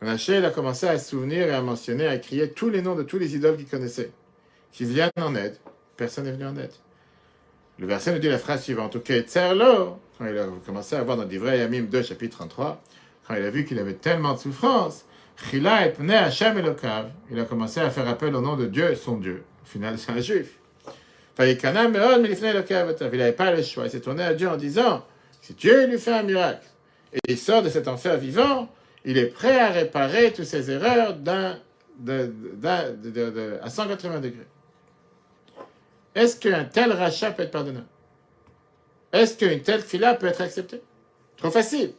[0.02, 3.02] Il a commencé à se souvenir et à mentionner, à crier tous les noms de
[3.02, 4.10] tous les idoles qu'il connaissait,
[4.72, 5.56] qui viennent en aide.
[5.96, 6.72] Personne n'est venu en aide.
[7.78, 8.96] Le verset nous dit la phrase suivante.
[8.96, 12.82] Ok, quand il a commencé à voir dans Divrei Yamim 2, chapitre 33,
[13.26, 15.04] quand il a vu qu'il avait tellement de souffrance,
[15.52, 15.88] il a
[17.48, 19.42] commencé à faire appel au nom de Dieu, son Dieu.
[19.62, 20.58] Au final, c'est un juif.
[21.38, 21.44] Il
[23.18, 23.84] n'avait pas le choix.
[23.84, 25.04] Il s'est tourné à Dieu en disant
[25.40, 26.66] si Dieu lui fait un miracle
[27.14, 28.70] et il sort de cet enfer vivant,
[29.04, 31.16] il est prêt à réparer toutes ses erreurs
[32.06, 34.46] à 180 degrés.
[36.14, 37.80] Est-ce qu'un tel rachat peut être pardonné
[39.12, 40.82] Est-ce qu'une telle fila peut être acceptée?
[41.36, 41.92] Trop facile.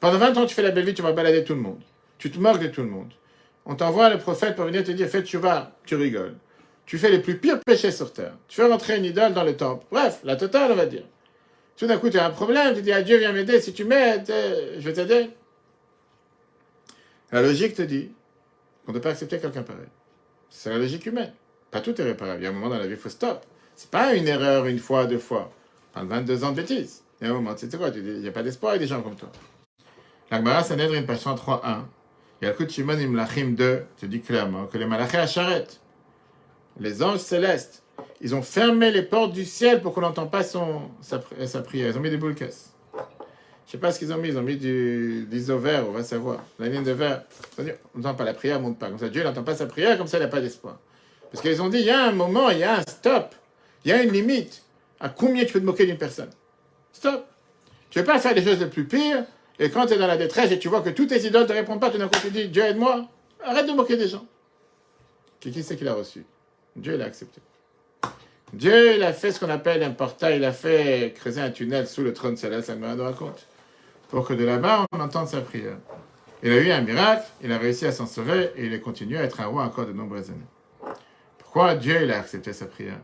[0.00, 1.80] Pendant 20 ans, tu fais la belle vie, tu vas balader tout le monde.
[2.18, 3.12] Tu te moques de tout le monde.
[3.66, 6.36] On t'envoie le prophète pour venir te dire fais tu vas, tu rigoles.
[6.86, 8.36] Tu fais les plus pires péchés sur terre.
[8.48, 9.86] Tu fais rentrer une idole dans le temple.
[9.90, 11.04] Bref, la totale, on va dire.
[11.76, 13.60] Tout d'un coup, tu as un problème, tu dis à Dieu, viens m'aider.
[13.60, 15.30] Si tu m'aides, euh, je vais t'aider.
[17.32, 18.10] La logique te dit
[18.84, 19.88] qu'on ne peut pas accepter quelqu'un pareil.
[20.50, 21.32] C'est la logique humaine.
[21.70, 22.40] Pas tout est réparable.
[22.40, 23.44] Il y a un moment dans la vie, il faut stop.
[23.74, 25.50] C'est pas une erreur une fois, deux fois.
[25.92, 27.02] Pendant 22 ans de bêtises.
[27.20, 28.88] Il y a un moment, tu sais quoi, il n'y a pas d'espoir avec des
[28.88, 29.30] gens comme toi.
[30.30, 31.82] L'Agmara Sanhedrin, page 103.1.
[32.40, 35.18] Il y a le coup de Shimon Imlachim 2, te dit clairement que les malachés
[35.18, 35.26] à
[36.80, 37.82] les anges célestes,
[38.20, 41.18] ils ont fermé les portes du ciel pour qu'on n'entende pas son, sa
[41.62, 41.90] prière.
[41.90, 42.73] Ils ont mis des boules caisses.
[43.66, 46.02] Je sais pas ce qu'ils ont mis, ils ont mis du, des vert, on va
[46.02, 46.44] savoir.
[46.58, 47.22] La ligne de verre.
[47.58, 48.88] On n'entend pas la prière, monte pas.
[48.88, 50.78] Comme ça, Dieu n'entend pas sa prière, comme ça, il n'a pas d'espoir.
[51.32, 53.34] Parce qu'ils ont dit, il y a un moment, il y a un stop,
[53.84, 54.62] il y a une limite.
[55.00, 56.30] À combien tu peux te moquer d'une personne
[56.92, 57.26] Stop.
[57.90, 59.24] Tu ne veux pas faire des choses les plus pires,
[59.58, 61.48] et quand tu es dans la détresse et tu vois que tous tes idoles ne
[61.48, 63.08] te répondent pas, tout d'un coup tu dis, Dieu aide-moi,
[63.42, 64.26] arrête de moquer des gens.
[65.40, 66.24] Qui, qui c'est qu'il a reçu?
[66.76, 67.40] Dieu l'a accepté.
[68.52, 71.88] Dieu, il a fait ce qu'on appelle un portail, il a fait creuser un tunnel
[71.88, 73.46] sous le trône céleste, ça me raconte,
[74.14, 75.76] pour que de là-bas, on entende sa prière.
[76.44, 79.18] Il a eu un miracle, il a réussi à s'en sauver, et il a continué
[79.18, 80.94] à être un roi encore de nombreuses années.
[81.36, 83.00] Pourquoi Dieu, il a accepté sa prière?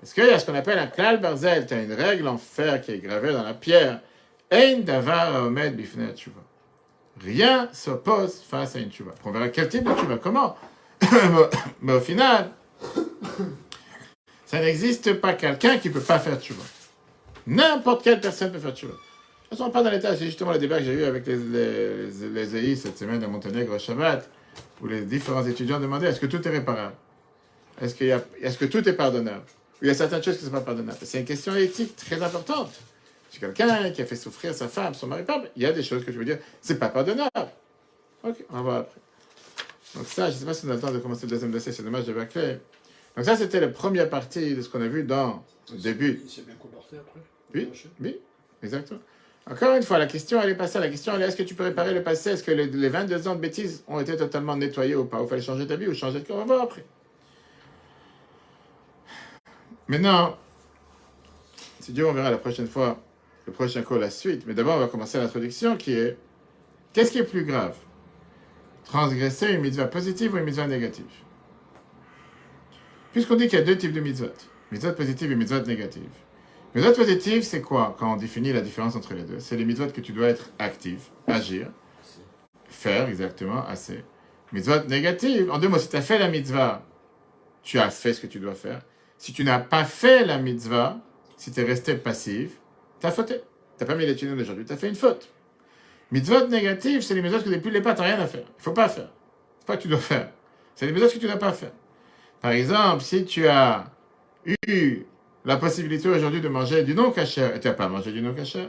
[0.00, 2.36] Parce qu'il y a ce qu'on appelle un klal barzel, tu as une règle en
[2.36, 4.00] fer qui est gravée dans la pierre.
[4.50, 6.40] Ein davar omed bifnei tshuva.
[7.22, 9.12] Rien s'oppose face à une tshuva.
[9.24, 10.56] On verra quel type de tshuva, comment?
[11.80, 12.50] Mais au final,
[14.46, 16.64] ça n'existe pas quelqu'un qui ne peut pas faire tshuva.
[17.46, 18.94] N'importe quelle personne peut faire tshuva.
[19.54, 22.06] Ne sont pas dans l'état, c'est justement le débat que j'ai eu avec les, les,
[22.10, 24.28] les, les EI cette semaine à Monténégro Shabbat,
[24.82, 26.94] où les différents étudiants demandaient est-ce que tout est réparable?
[27.80, 29.44] Est-ce que tout est pardonnable?
[29.80, 32.20] Il y a certaines choses qui ne sont pas pardonnables C'est une question éthique très
[32.20, 32.72] importante.
[33.30, 35.22] C'est quelqu'un qui a fait souffrir sa femme, son mari,
[35.54, 37.30] il y a des choses que je veux dire, c'est pas pardonnable.
[38.24, 39.00] Ok, on va voir après.
[39.94, 41.52] Donc ça, je ne sais pas si on a le temps de commencer le deuxième
[41.52, 42.58] dossier, c'est dommage de bâcler.
[43.16, 46.22] Donc ça, c'était la première partie de ce qu'on a vu dans le début.
[46.24, 47.20] Il s'est bien comporté après
[47.54, 47.68] Oui,
[48.00, 48.16] oui,
[48.60, 48.98] exactement.
[49.50, 50.80] Encore une fois, la question, elle est pas ça.
[50.80, 52.30] La question, elle est est-ce que tu peux réparer le passé?
[52.30, 55.20] Est-ce que les, les 22 ans de bêtises ont été totalement nettoyés ou pas?
[55.20, 56.36] Ou fallait changer vie ou changer de corps?
[56.36, 56.84] On va voir après.
[59.86, 60.38] Maintenant,
[61.80, 62.98] si Dieu, on verra la prochaine fois,
[63.46, 64.44] le prochain cours, la suite.
[64.46, 66.16] Mais d'abord, on va commencer l'introduction qui est
[66.94, 67.76] qu'est-ce qui est plus grave?
[68.84, 71.04] Transgresser une mitzvah positive ou une mitzvah négative?
[73.12, 74.32] Puisqu'on dit qu'il y a deux types de mitzvot
[74.72, 76.10] mitzvot positive et mitzvot négative.
[76.74, 79.38] Mitzvot positive, c'est quoi quand on définit la différence entre les deux?
[79.38, 81.68] C'est les mitzvot que tu dois être actif, agir,
[82.66, 84.04] faire exactement, assez.
[84.52, 86.84] Mitzvot négative, en deux mots, si tu as fait la mitzvah,
[87.62, 88.82] tu as fait ce que tu dois faire.
[89.18, 90.98] Si tu n'as pas fait la mitzvah,
[91.36, 92.58] si tu es resté passif,
[93.00, 93.34] tu as fauté.
[93.78, 95.28] Tu n'as pas mis les tunnels aujourd'hui, tu as fait une faute.
[96.10, 98.46] Mitzvot négative, c'est les mitzvot que depuis les pas, tu n'as rien à faire.
[98.58, 99.10] Il faut pas faire.
[99.60, 100.30] C'est pas que tu dois faire.
[100.74, 101.72] C'est les mitzvot que tu dois pas faire.
[102.40, 103.92] Par exemple, si tu as
[104.66, 105.04] eu
[105.44, 108.68] la possibilité aujourd'hui de manger du non-cachère et tu n'as pas mangé du non-cachère,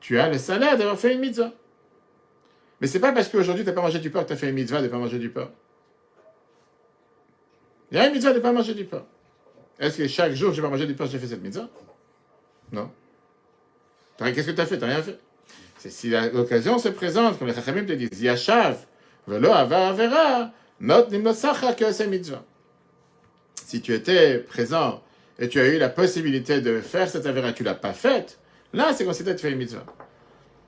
[0.00, 1.52] tu as le salaire d'avoir fait une mitzvah.
[2.80, 4.48] Mais c'est pas parce qu'aujourd'hui tu n'as pas mangé du porc que tu as fait
[4.48, 5.50] une mitzvah de ne pas manger du porc.
[7.90, 9.04] Il y a une mitzvah de ne pas manger du porc.
[9.78, 11.68] Est-ce que chaque jour je vais manger du porc, j'ai fait cette mitzvah?
[12.72, 12.90] Non.
[14.18, 14.78] Qu'est-ce que tu as fait?
[14.78, 15.18] Tu n'as rien fait.
[15.78, 18.86] C'est si l'occasion se présente, comme les Chachamim te disent, Yashav,
[19.26, 22.42] velo ava avera, not nimnosacha que c'est mitzvah.
[23.66, 25.02] Si tu étais présent
[25.38, 28.38] et tu as eu la possibilité de faire cette avera, tu l'as pas faite,
[28.72, 29.84] là c'est considéré tu fais une mitzvah.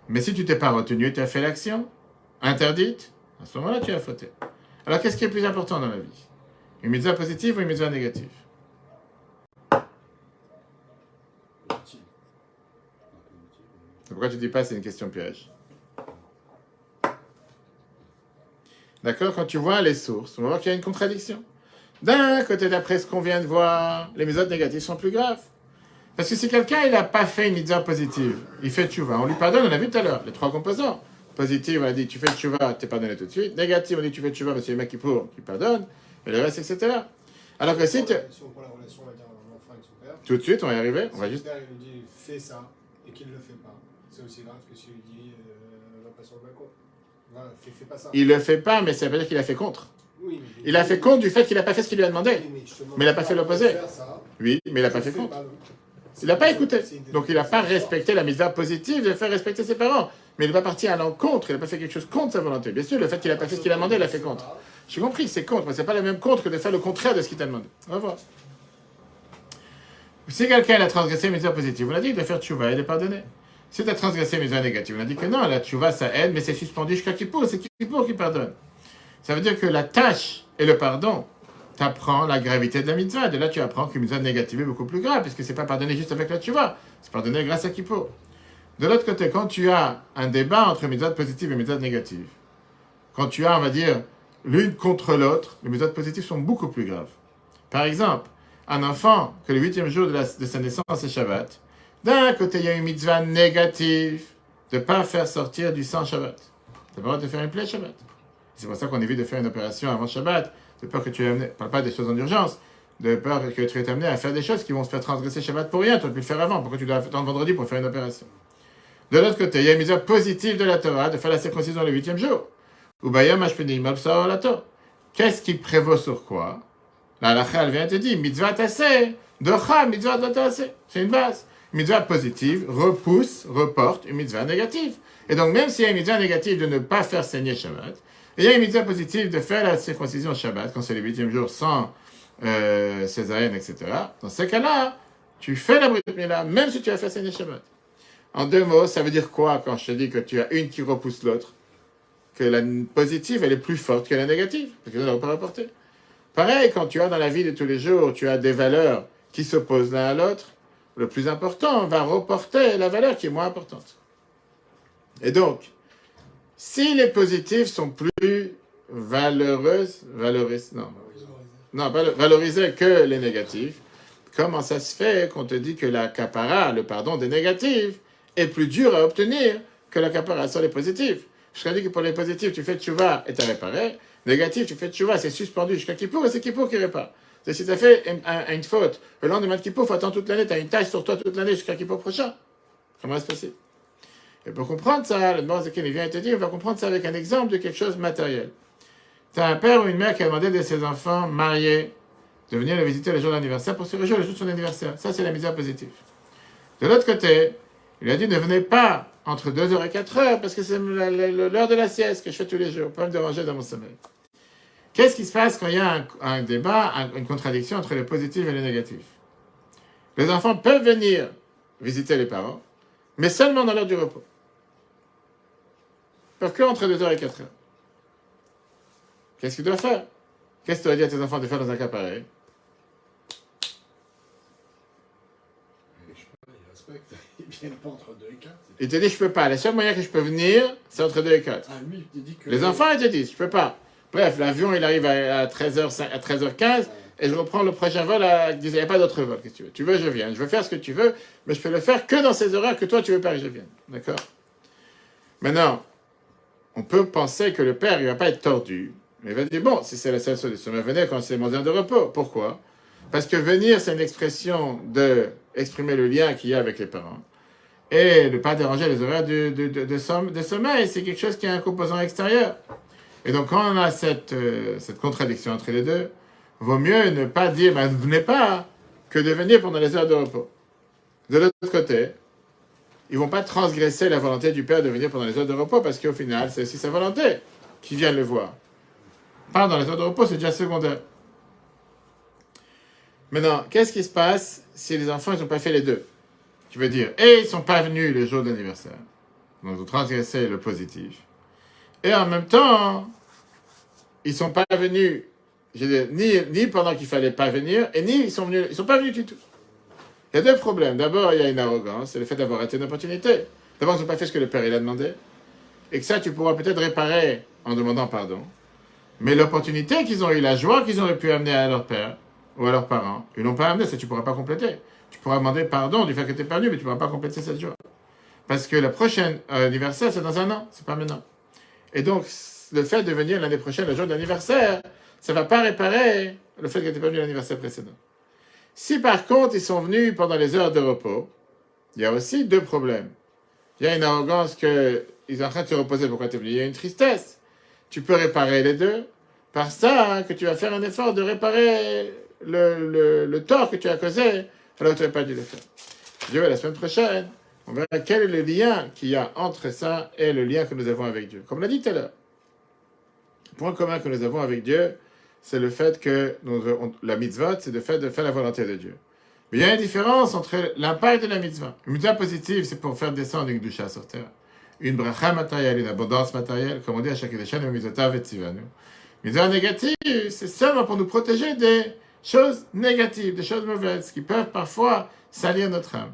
[0.08, 1.88] Mais si tu t'es pas retenu, tu as fait l'action
[2.42, 3.12] interdite,
[3.42, 4.30] à ce moment-là tu as fauté.
[4.86, 6.26] Alors qu'est-ce qui est plus important dans la vie?
[6.82, 8.30] Une mitzvah positive ou une mitzvah négative?
[14.08, 15.50] Pourquoi tu dis pas c'est une question piège
[19.02, 19.34] D'accord?
[19.34, 21.44] Quand tu vois les sources, on va voir qu'il y a une contradiction.
[22.07, 25.40] D'un côté, d'après ce qu'on vient de voir, les méthodes négatives sont plus graves.
[26.14, 29.26] Parce que si quelqu'un il n'a pas fait une mitzvah positive, il fait tchouva, on
[29.26, 31.02] lui pardonne, on a vu tout à l'heure, les trois composants.
[31.34, 33.57] Positive, on a dit tu fais tchouva, t'es pardonné tout de suite.
[33.57, 35.84] Négative, on dit tu fais tchouva, mais c'est les mecs qui pour, qui pardonnent,
[36.24, 37.00] et le reste, etc.
[37.59, 38.14] Alors que si tu...
[38.30, 40.42] Si on prend la relation, on va dire, d'un enfant avec son père, Tout de
[40.42, 41.44] suite, on va y arriver, on va si juste...
[41.44, 42.70] père il lui dit fais ça
[43.09, 43.74] et qu'il ne le fait pas,
[44.12, 46.68] c'est aussi grave que s'il lui dit euh, va pas sur le balcon.
[47.61, 48.11] Fais, fais pas ça.
[48.14, 49.88] Il le fait pas, mais ça veut pas dire qu'il a fait contre.
[50.22, 52.08] Oui, Il a fait compte du fait qu'il n'a pas fait ce qu'il lui a
[52.08, 52.38] demandé.
[52.42, 52.64] Oui,
[52.96, 53.76] Mais il a pas fait l'opposé.
[54.40, 55.32] Oui, mais il n'a pas fait compte.
[56.22, 56.80] Il n'a pas écouté.
[57.12, 60.10] Donc il n'a pas respecté la mitzvah positive de faire respecter ses parents.
[60.38, 62.40] Mais il n'est pas parti à l'encontre, il n'a pas fait quelque chose contre sa
[62.40, 62.72] volonté.
[62.72, 64.20] Bien sûr, le fait qu'il n'a pas fait ce qu'il a demandé, il l'a fait
[64.20, 64.44] contre.
[64.88, 67.14] J'ai compris, c'est contre, mais c'est pas le même contre que de faire le contraire
[67.14, 67.64] de ce qu'il t'a demandé.
[67.88, 68.16] On va voir.
[70.28, 72.82] Si quelqu'un a transgressé une mitzvah positive, on a dit de faire tchouva et de
[72.82, 73.22] pardonner.
[73.70, 76.14] Si tu as transgressé une mitzvah négative, on a dit que non, la tchouva ça
[76.14, 78.52] aide, mais c'est suspendu jusqu'à Kippour, c'est Kippour qui pardonne.
[79.27, 81.24] Ça veut dire que la tâche et le pardon
[81.74, 83.27] t'apprend la gravité de la mitzvah.
[83.27, 85.97] De là, tu apprends qu'une mitzvah négative est beaucoup plus grave, puisque c'est pas pardonné
[85.97, 88.09] juste avec la tchouva, c'est pardonné grâce à Kippour.
[88.79, 92.29] De l'autre côté, quand tu as un débat entre mitzvah positive et mitzvah négative,
[93.14, 94.01] quand tu as, on va dire,
[94.45, 97.11] l'une contre l'autre, les méthodes positives sont beaucoup plus graves.
[97.68, 98.31] Par exemple,
[98.68, 101.61] un enfant que le huitième jour de, sa naissance est Shabbat,
[102.05, 104.22] d'un côté, il y a une mitzvah négative
[104.70, 106.37] de ne pas faire sortir du sang Shabbat.
[106.95, 108.05] Tu pas le droit de faire une plaie Shabbat.
[108.57, 110.52] C'est pour ça qu'on évite de faire une opération avant Shabbat,
[110.82, 112.59] de peur que tu aies amené, parle pas des choses en urgence,
[113.00, 115.42] de peur que tu es amené à faire des choses qui vont se faire transgresser
[115.42, 117.68] Shabbat pour rien, tu aurais pu le faire avant, pourquoi tu dois attendre vendredi pour
[117.68, 118.26] faire une opération?
[119.12, 121.38] De l'autre côté, il y a une mitzvah positive de la Torah de faire la
[121.38, 122.48] circoncision le huitième jour.
[123.02, 124.64] Ou la Torah.
[125.12, 126.61] Qu'est-ce qui prévaut sur quoi?
[127.20, 130.72] La halakha, elle vient te dire, mitzvah tassé, docha, mitzvah tassé.
[130.88, 131.46] C'est une base.
[131.72, 134.94] Mitzvah positive repousse, reporte une mitzvah négative.
[135.28, 137.96] Et donc, même s'il y a une mitzvah négative de ne pas faire saigner Shabbat,
[138.39, 141.30] il y a une mitzvah positive de faire la circoncision Shabbat, quand c'est le huitième
[141.30, 141.93] jour sans
[142.45, 143.76] euh, césarienne, etc.
[144.20, 144.97] Dans ce cas-là,
[145.41, 147.62] tu fais la brit Mila, même si tu as fait saigner Shabbat.
[148.34, 150.68] En deux mots, ça veut dire quoi quand je te dis que tu as une
[150.68, 151.55] qui repousse l'autre?
[152.34, 152.61] Que la
[152.95, 155.68] positive, elle est plus forte que la négative, parce que nous n'avons pas rapporté.
[156.34, 159.07] Pareil, quand tu as dans la vie de tous les jours, tu as des valeurs
[159.32, 160.53] qui s'opposent l'un à l'autre,
[160.97, 163.97] le plus important va reporter la valeur qui est moins importante.
[165.22, 165.70] Et donc,
[166.57, 168.52] si les positives sont plus
[170.72, 170.88] non,
[171.72, 173.74] non, valorisées que les négatives,
[174.36, 177.96] comment ça se fait qu'on te dit que la capara, le pardon des négatives,
[178.36, 181.22] est plus dur à obtenir que la capara sur les positives
[181.54, 183.98] Je dit que pour les positifs, tu fais tchouva et t'as réparé.
[184.26, 187.11] Négatif, tu fais tchouva, c'est suspendu jusqu'à Kippour et c'est Kippour qui répare.
[187.46, 190.14] Et si tu as fait une, un- une faute, le lendemain de Kippour, faut attendre
[190.14, 192.34] toute l'année, tu as une tâche sur toi toute l'année jusqu'à Kippour prochain.
[193.00, 193.54] Comment est-ce possible?
[194.47, 197.14] Et pour comprendre ça, le il vient te dire, on va comprendre ça avec un
[197.14, 198.51] exemple de quelque chose de matériel.
[199.36, 201.92] As un père ou une mère qui a demandé de ses enfants mariés
[202.51, 204.94] de venir le visiter le jour d'anniversaire pour se réjouir le jour de son anniversaire.
[204.97, 205.90] Ça, c'est la misère positive.
[206.80, 207.53] De l'autre côté,
[208.01, 211.74] il a dit ne venez pas entre 2h et 4h parce que c'est l'heure de
[211.74, 213.97] la sieste que je fais tous les jours, pas me déranger dans mon sommeil.
[214.94, 218.07] Qu'est-ce qui se passe quand il y a un, débat, un- une contradiction entre le
[218.07, 219.01] positif et le négatif?
[220.16, 221.28] Les enfants peuvent venir
[221.82, 222.62] visiter les parents,
[223.18, 224.22] mais seulement dans l'heure du repos.
[226.39, 227.30] Peuvent que entre 2h et 4h.
[229.39, 230.05] Qu'est-ce qu'ils doivent faire?
[230.64, 232.24] Qu'est-ce que tu aurais dit à tes enfants de faire dans un cas pareil?
[236.09, 237.14] Et je sais pas, ils respectent.
[237.39, 238.55] Ils viennent pas entre 2 et 4.
[238.80, 239.49] Il te dit je peux pas.
[239.49, 241.68] Le seul moyen que je peux venir, c'est entre 2 et 4.
[241.70, 242.51] Ah, lui, il dit que.
[242.51, 243.78] Les enfants, ils te disent, je peux pas.
[244.12, 248.53] Bref, l'avion, il arrive à 13h, à 13h15 et je reprends le prochain vol à...
[248.53, 249.70] Il n'y a pas d'autre vol, que tu veux?
[249.70, 250.32] Tu veux, je viens.
[250.32, 251.14] Je veux faire ce que tu veux,
[251.47, 253.41] mais je peux le faire que dans ces horaires que toi, tu veux pas que
[253.41, 253.68] je vienne.
[253.89, 254.16] D'accord?
[255.41, 255.82] Maintenant,
[256.77, 258.93] on peut penser que le père, il va pas être tordu.
[259.22, 261.53] Mais il va dire, bon, si c'est la seule solution, mais venez quand c'est mon
[261.53, 262.07] heure de repos.
[262.07, 262.61] Pourquoi?
[263.11, 266.87] Parce que venir, c'est une expression de exprimer le lien qu'il y a avec les
[266.87, 267.22] parents.
[267.91, 271.20] Et ne pas déranger les horaires de, de, de, de somme- de sommeil, c'est quelque
[271.20, 272.57] chose qui a un composant extérieur.
[273.24, 276.11] Et donc, quand on a cette, euh, cette contradiction entre les deux,
[276.61, 278.66] vaut mieux ne pas dire, ben, ne venez pas,
[279.09, 280.51] que de venir pendant les heures de repos.
[281.31, 282.11] De l'autre côté,
[283.11, 285.80] ils vont pas transgresser la volonté du père de venir pendant les heures de repos,
[285.80, 287.38] parce qu'au final, c'est aussi sa volonté
[287.82, 288.54] qui vient le voir.
[289.52, 291.00] Pas dans les heures de repos, c'est déjà secondaire.
[293.30, 296.04] Maintenant, qu'est-ce qui se passe si les enfants, ils n'ont pas fait les deux?
[296.70, 298.98] Tu veux dire, et ils sont pas venus le jour de l'anniversaire.
[299.62, 301.18] Donc, ils ont transgressé le positif.
[302.02, 303.09] Et en même temps,
[304.24, 305.22] ils sont pas venus,
[305.74, 308.98] ni, ni pendant qu'il fallait pas venir, et ni ils sont venus, ils sont pas
[308.98, 309.36] venus du tout.
[310.37, 310.99] Il y a deux problèmes.
[310.99, 313.47] D'abord, il y a une arrogance, c'est le fait d'avoir raté une opportunité.
[313.80, 315.14] D'abord, ils n'ont pas fait ce que le père il a demandé.
[315.93, 318.41] Et que ça, tu pourras peut-être réparer en demandant pardon.
[319.18, 322.18] Mais l'opportunité qu'ils ont eu, la joie qu'ils auraient pu amener à leur père
[322.59, 324.76] ou à leurs parents, ils l'ont pas amené, ça tu pourras pas compléter.
[325.11, 327.41] Tu pourras demander pardon du fait que tu pas venu, mais tu pourras pas compléter
[327.41, 327.74] cette joie.
[328.47, 331.22] Parce que le prochain euh, anniversaire, c'est dans un an, c'est pas maintenant.
[331.95, 332.26] Et donc,
[332.72, 334.82] le fait de venir l'année prochaine, le jour d'anniversaire,
[335.18, 337.93] ça va pas réparer le fait que tu pas venu l'anniversaire précédent.
[338.79, 341.31] Si par contre, ils sont venus pendant les heures de repos,
[341.97, 343.09] il y a aussi deux problèmes.
[343.81, 346.37] Il y a une arrogance que ils sont en train de se reposer, pourquoi tu
[346.37, 347.41] es venu Il y a une tristesse.
[347.89, 349.07] Tu peux réparer les deux
[349.55, 352.12] par ça hein, que tu vas faire un effort de réparer
[352.45, 354.45] le, le, tort que tu as causé
[354.79, 355.61] alors tu n'aurais pas dû le faire.
[356.31, 357.29] Dieu, la semaine prochaine,
[357.66, 360.74] on verra quel est le lien qu'il y a entre ça et le lien que
[360.74, 361.43] nous avons avec Dieu.
[361.47, 362.11] Comme l'a dit tout à l'heure,
[363.53, 364.99] le point commun que nous avons avec Dieu,
[365.43, 366.37] c'est le fait que
[367.03, 368.97] la mitzvah, c'est le fait de faire la volonté de Dieu.
[369.53, 371.76] Mais il y a une différence entre l'impact de la mitzvah.
[371.87, 374.30] Une mitzvah positive, c'est pour faire descendre une doucha sur terre.
[374.80, 378.18] Une bracha matérielle, une abondance matérielle, comme on dit à chaque échelle, une mitzvah et
[378.18, 378.62] tzivanu.
[379.22, 379.95] Mitzvah négative,
[380.30, 385.70] c'est seulement pour nous protéger des choses négatives, des choses mauvaises, qui peuvent parfois salir
[385.70, 386.12] notre âme.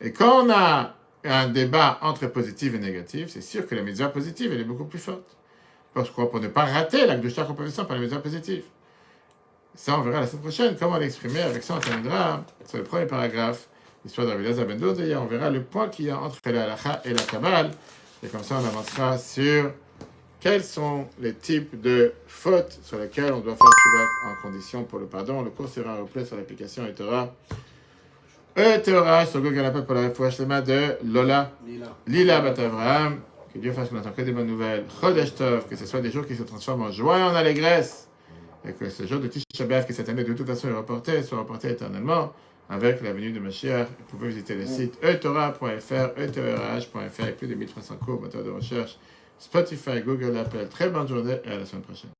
[0.00, 0.94] Et quand on a
[1.24, 4.86] un débat entre positif et négatif, c'est sûr que la mitzvah positive, elle est beaucoup
[4.86, 5.36] plus forte.
[5.94, 8.62] Parce que pour ne pas rater la doucha qu'on peut descendre par la mitzvah positive.
[9.74, 11.40] Ça, on verra la semaine prochaine comment l'exprimer.
[11.40, 13.68] Avec ça, on sur le premier paragraphe,
[14.04, 15.20] l'histoire Elazar ben Dodeya.
[15.20, 17.70] On verra le point qu'il y a entre la halakha et la kabbale.
[18.22, 19.72] Et comme ça, on avancera sur
[20.40, 24.98] quels sont les types de fautes sur lesquelles on doit faire tchouva en condition pour
[24.98, 25.42] le pardon.
[25.42, 27.32] Le cours sera replay sur l'application Etora.
[28.56, 31.52] Etora, sur Google Apple pour la réfouche de Lola.
[31.66, 31.86] Lila.
[32.06, 32.54] Lila Bat
[33.52, 34.84] que Dieu fasse qu'on n'entend que des bonnes nouvelles.
[35.68, 38.08] Que ce soit des jours qui se transforment en joie et en allégresse.
[38.66, 41.22] Et que ce jour de Tisha B'Av, qui cette année de toute façon est reporté,
[41.22, 42.32] soit reporté éternellement
[42.68, 43.88] avec la venue de Mashiach.
[43.88, 48.98] Vous pouvez visiter le site etora.fr, etorh.fr, avec plus de 1300 cours, moteurs de recherche,
[49.38, 50.68] Spotify, Google, Apple.
[50.68, 52.10] Très bonne journée et à la semaine prochaine.